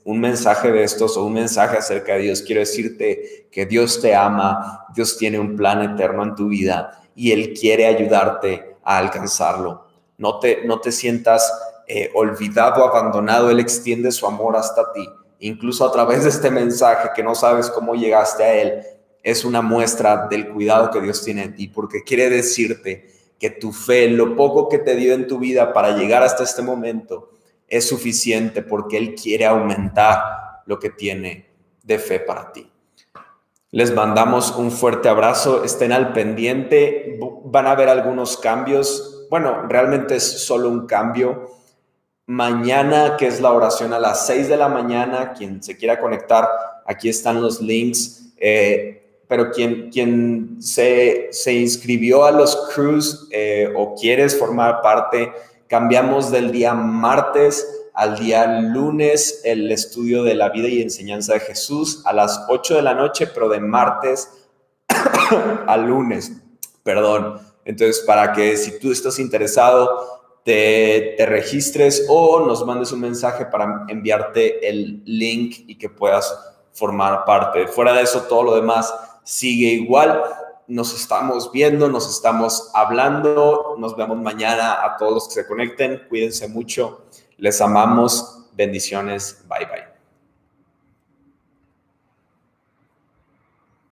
un 0.05 0.21
mensaje 0.21 0.71
de 0.71 0.85
estos 0.85 1.17
o 1.17 1.25
un 1.25 1.33
mensaje 1.33 1.79
acerca 1.79 2.15
de 2.15 2.21
Dios, 2.21 2.43
quiero 2.43 2.61
decirte 2.61 3.49
que 3.51 3.67
Dios 3.67 4.01
te 4.01 4.15
ama, 4.15 4.87
Dios 4.95 5.19
tiene 5.19 5.41
un 5.41 5.57
plan 5.57 5.83
eterno 5.83 6.23
en 6.23 6.37
tu 6.37 6.49
vida 6.49 7.03
y 7.17 7.33
Él 7.33 7.55
quiere 7.59 7.87
ayudarte 7.87 8.77
a 8.85 8.99
alcanzarlo. 8.99 9.85
No 10.17 10.39
te, 10.39 10.65
no 10.65 10.81
te 10.81 10.93
sientas 10.93 11.53
eh, 11.89 12.11
olvidado, 12.15 12.85
abandonado, 12.85 13.51
Él 13.51 13.59
extiende 13.59 14.13
su 14.13 14.29
amor 14.29 14.57
hasta 14.57 14.93
ti. 14.93 15.09
Incluso 15.41 15.87
a 15.87 15.93
través 15.93 16.25
de 16.25 16.31
este 16.31 16.51
mensaje 16.51 17.11
que 17.15 17.23
no 17.23 17.35
sabes 17.35 17.71
cómo 17.71 17.95
llegaste 17.95 18.43
a 18.43 18.55
Él, 18.55 18.83
es 19.23 19.45
una 19.45 19.63
muestra 19.63 20.27
del 20.29 20.49
cuidado 20.49 20.91
que 20.91 21.01
Dios 21.01 21.23
tiene 21.23 21.45
en 21.45 21.55
ti, 21.55 21.69
porque 21.69 22.03
quiere 22.03 22.31
decirte 22.31 23.07
que 23.39 23.51
tu 23.51 23.73
fe, 23.73 24.09
lo 24.09 24.35
poco 24.35 24.69
que 24.69 24.79
te 24.79 24.97
dio 24.97 25.15
en 25.15 25.27
tu 25.27 25.39
vida 25.39 25.73
para 25.73 25.97
llegar 25.97 26.23
hasta 26.23 26.43
este 26.43 26.63
momento, 26.63 27.31
es 27.69 27.89
suficiente 27.89 28.63
porque 28.63 28.97
Él 28.97 29.15
quiere 29.15 29.47
aumentar 29.47 30.63
lo 30.67 30.79
que 30.79 30.91
tiene 30.91 31.47
de 31.83 31.99
fe 31.99 32.21
para 32.21 32.53
ti. 32.53 32.71
Les 33.71 33.95
mandamos 33.95 34.55
un 34.57 34.71
fuerte 34.71 35.09
abrazo, 35.09 35.63
estén 35.63 35.93
al 35.93 36.13
pendiente, 36.13 37.19
van 37.45 37.67
a 37.67 37.73
haber 37.73 37.91
algunos 37.91 38.39
cambios, 38.39 39.27
bueno, 39.31 39.67
realmente 39.69 40.17
es 40.17 40.45
solo 40.45 40.69
un 40.69 40.87
cambio. 40.87 41.58
Mañana, 42.29 43.17
que 43.17 43.27
es 43.27 43.41
la 43.41 43.53
oración 43.53 43.95
a 43.95 43.99
las 43.99 44.27
6 44.27 44.51
de 44.51 44.59
la 44.59 44.69
mañana, 44.69 45.33
quien 45.33 45.63
se 45.63 45.79
quiera 45.79 45.99
conectar, 45.99 46.47
aquí 46.85 47.09
están 47.09 47.41
los 47.41 47.63
links. 47.63 48.35
Eh, 48.37 49.23
pero 49.27 49.51
quien, 49.51 49.89
quien 49.91 50.59
se, 50.61 51.29
se 51.31 51.55
inscribió 51.55 52.27
a 52.27 52.31
los 52.31 52.69
crews 52.75 53.29
eh, 53.31 53.73
o 53.75 53.95
quieres 53.95 54.39
formar 54.39 54.83
parte, 54.83 55.33
cambiamos 55.69 56.31
del 56.31 56.53
día 56.53 56.75
martes 56.75 57.67
al 57.95 58.19
día 58.19 58.47
lunes 58.61 59.41
el 59.45 59.73
estudio 59.73 60.23
de 60.23 60.35
la 60.35 60.51
vida 60.51 60.69
y 60.69 60.83
enseñanza 60.83 61.33
de 61.33 61.41
Jesús 61.41 62.03
a 62.05 62.13
las 62.13 62.45
8 62.51 62.77
de 62.77 62.83
la 62.83 62.93
noche, 62.93 63.27
pero 63.27 63.49
de 63.49 63.61
martes 63.61 64.31
al 65.67 65.87
lunes, 65.87 66.31
perdón. 66.83 67.41
Entonces, 67.65 68.05
para 68.07 68.35
que 68.35 68.55
si 68.59 68.79
tú 68.79 68.93
estás 68.93 69.19
interesado, 69.19 70.18
te, 70.49 71.27
registres 71.27 72.07
o 72.09 72.41
nos 72.41 72.65
mandes 72.65 72.91
un 72.93 73.01
mensaje 73.01 73.45
para 73.45 73.85
enviarte 73.87 74.67
el 74.67 75.03
link 75.05 75.57
y 75.67 75.77
que 75.77 75.91
puedas 75.91 76.35
formar 76.73 77.27
parte. 77.27 77.67
Fuera 77.67 77.93
de 77.93 78.01
eso, 78.01 78.23
todo 78.23 78.45
lo 78.45 78.55
demás 78.55 78.95
sigue 79.25 79.67
igual. 79.67 80.23
Nos 80.67 80.99
estamos 80.99 81.53
viendo, 81.53 81.91
nos 81.91 82.09
estamos 82.09 82.71
hablando. 82.73 83.75
Nos 83.77 83.95
vemos 83.95 84.17
mañana 84.17 84.83
a 84.83 84.97
todos 84.97 85.13
los 85.13 85.29
que 85.29 85.35
se 85.35 85.47
conecten. 85.47 86.05
Cuídense 86.09 86.49
mucho. 86.49 87.03
Les 87.37 87.61
amamos. 87.61 88.47
Bendiciones. 88.55 89.45
Bye 89.49 89.67
bye. 89.67 89.88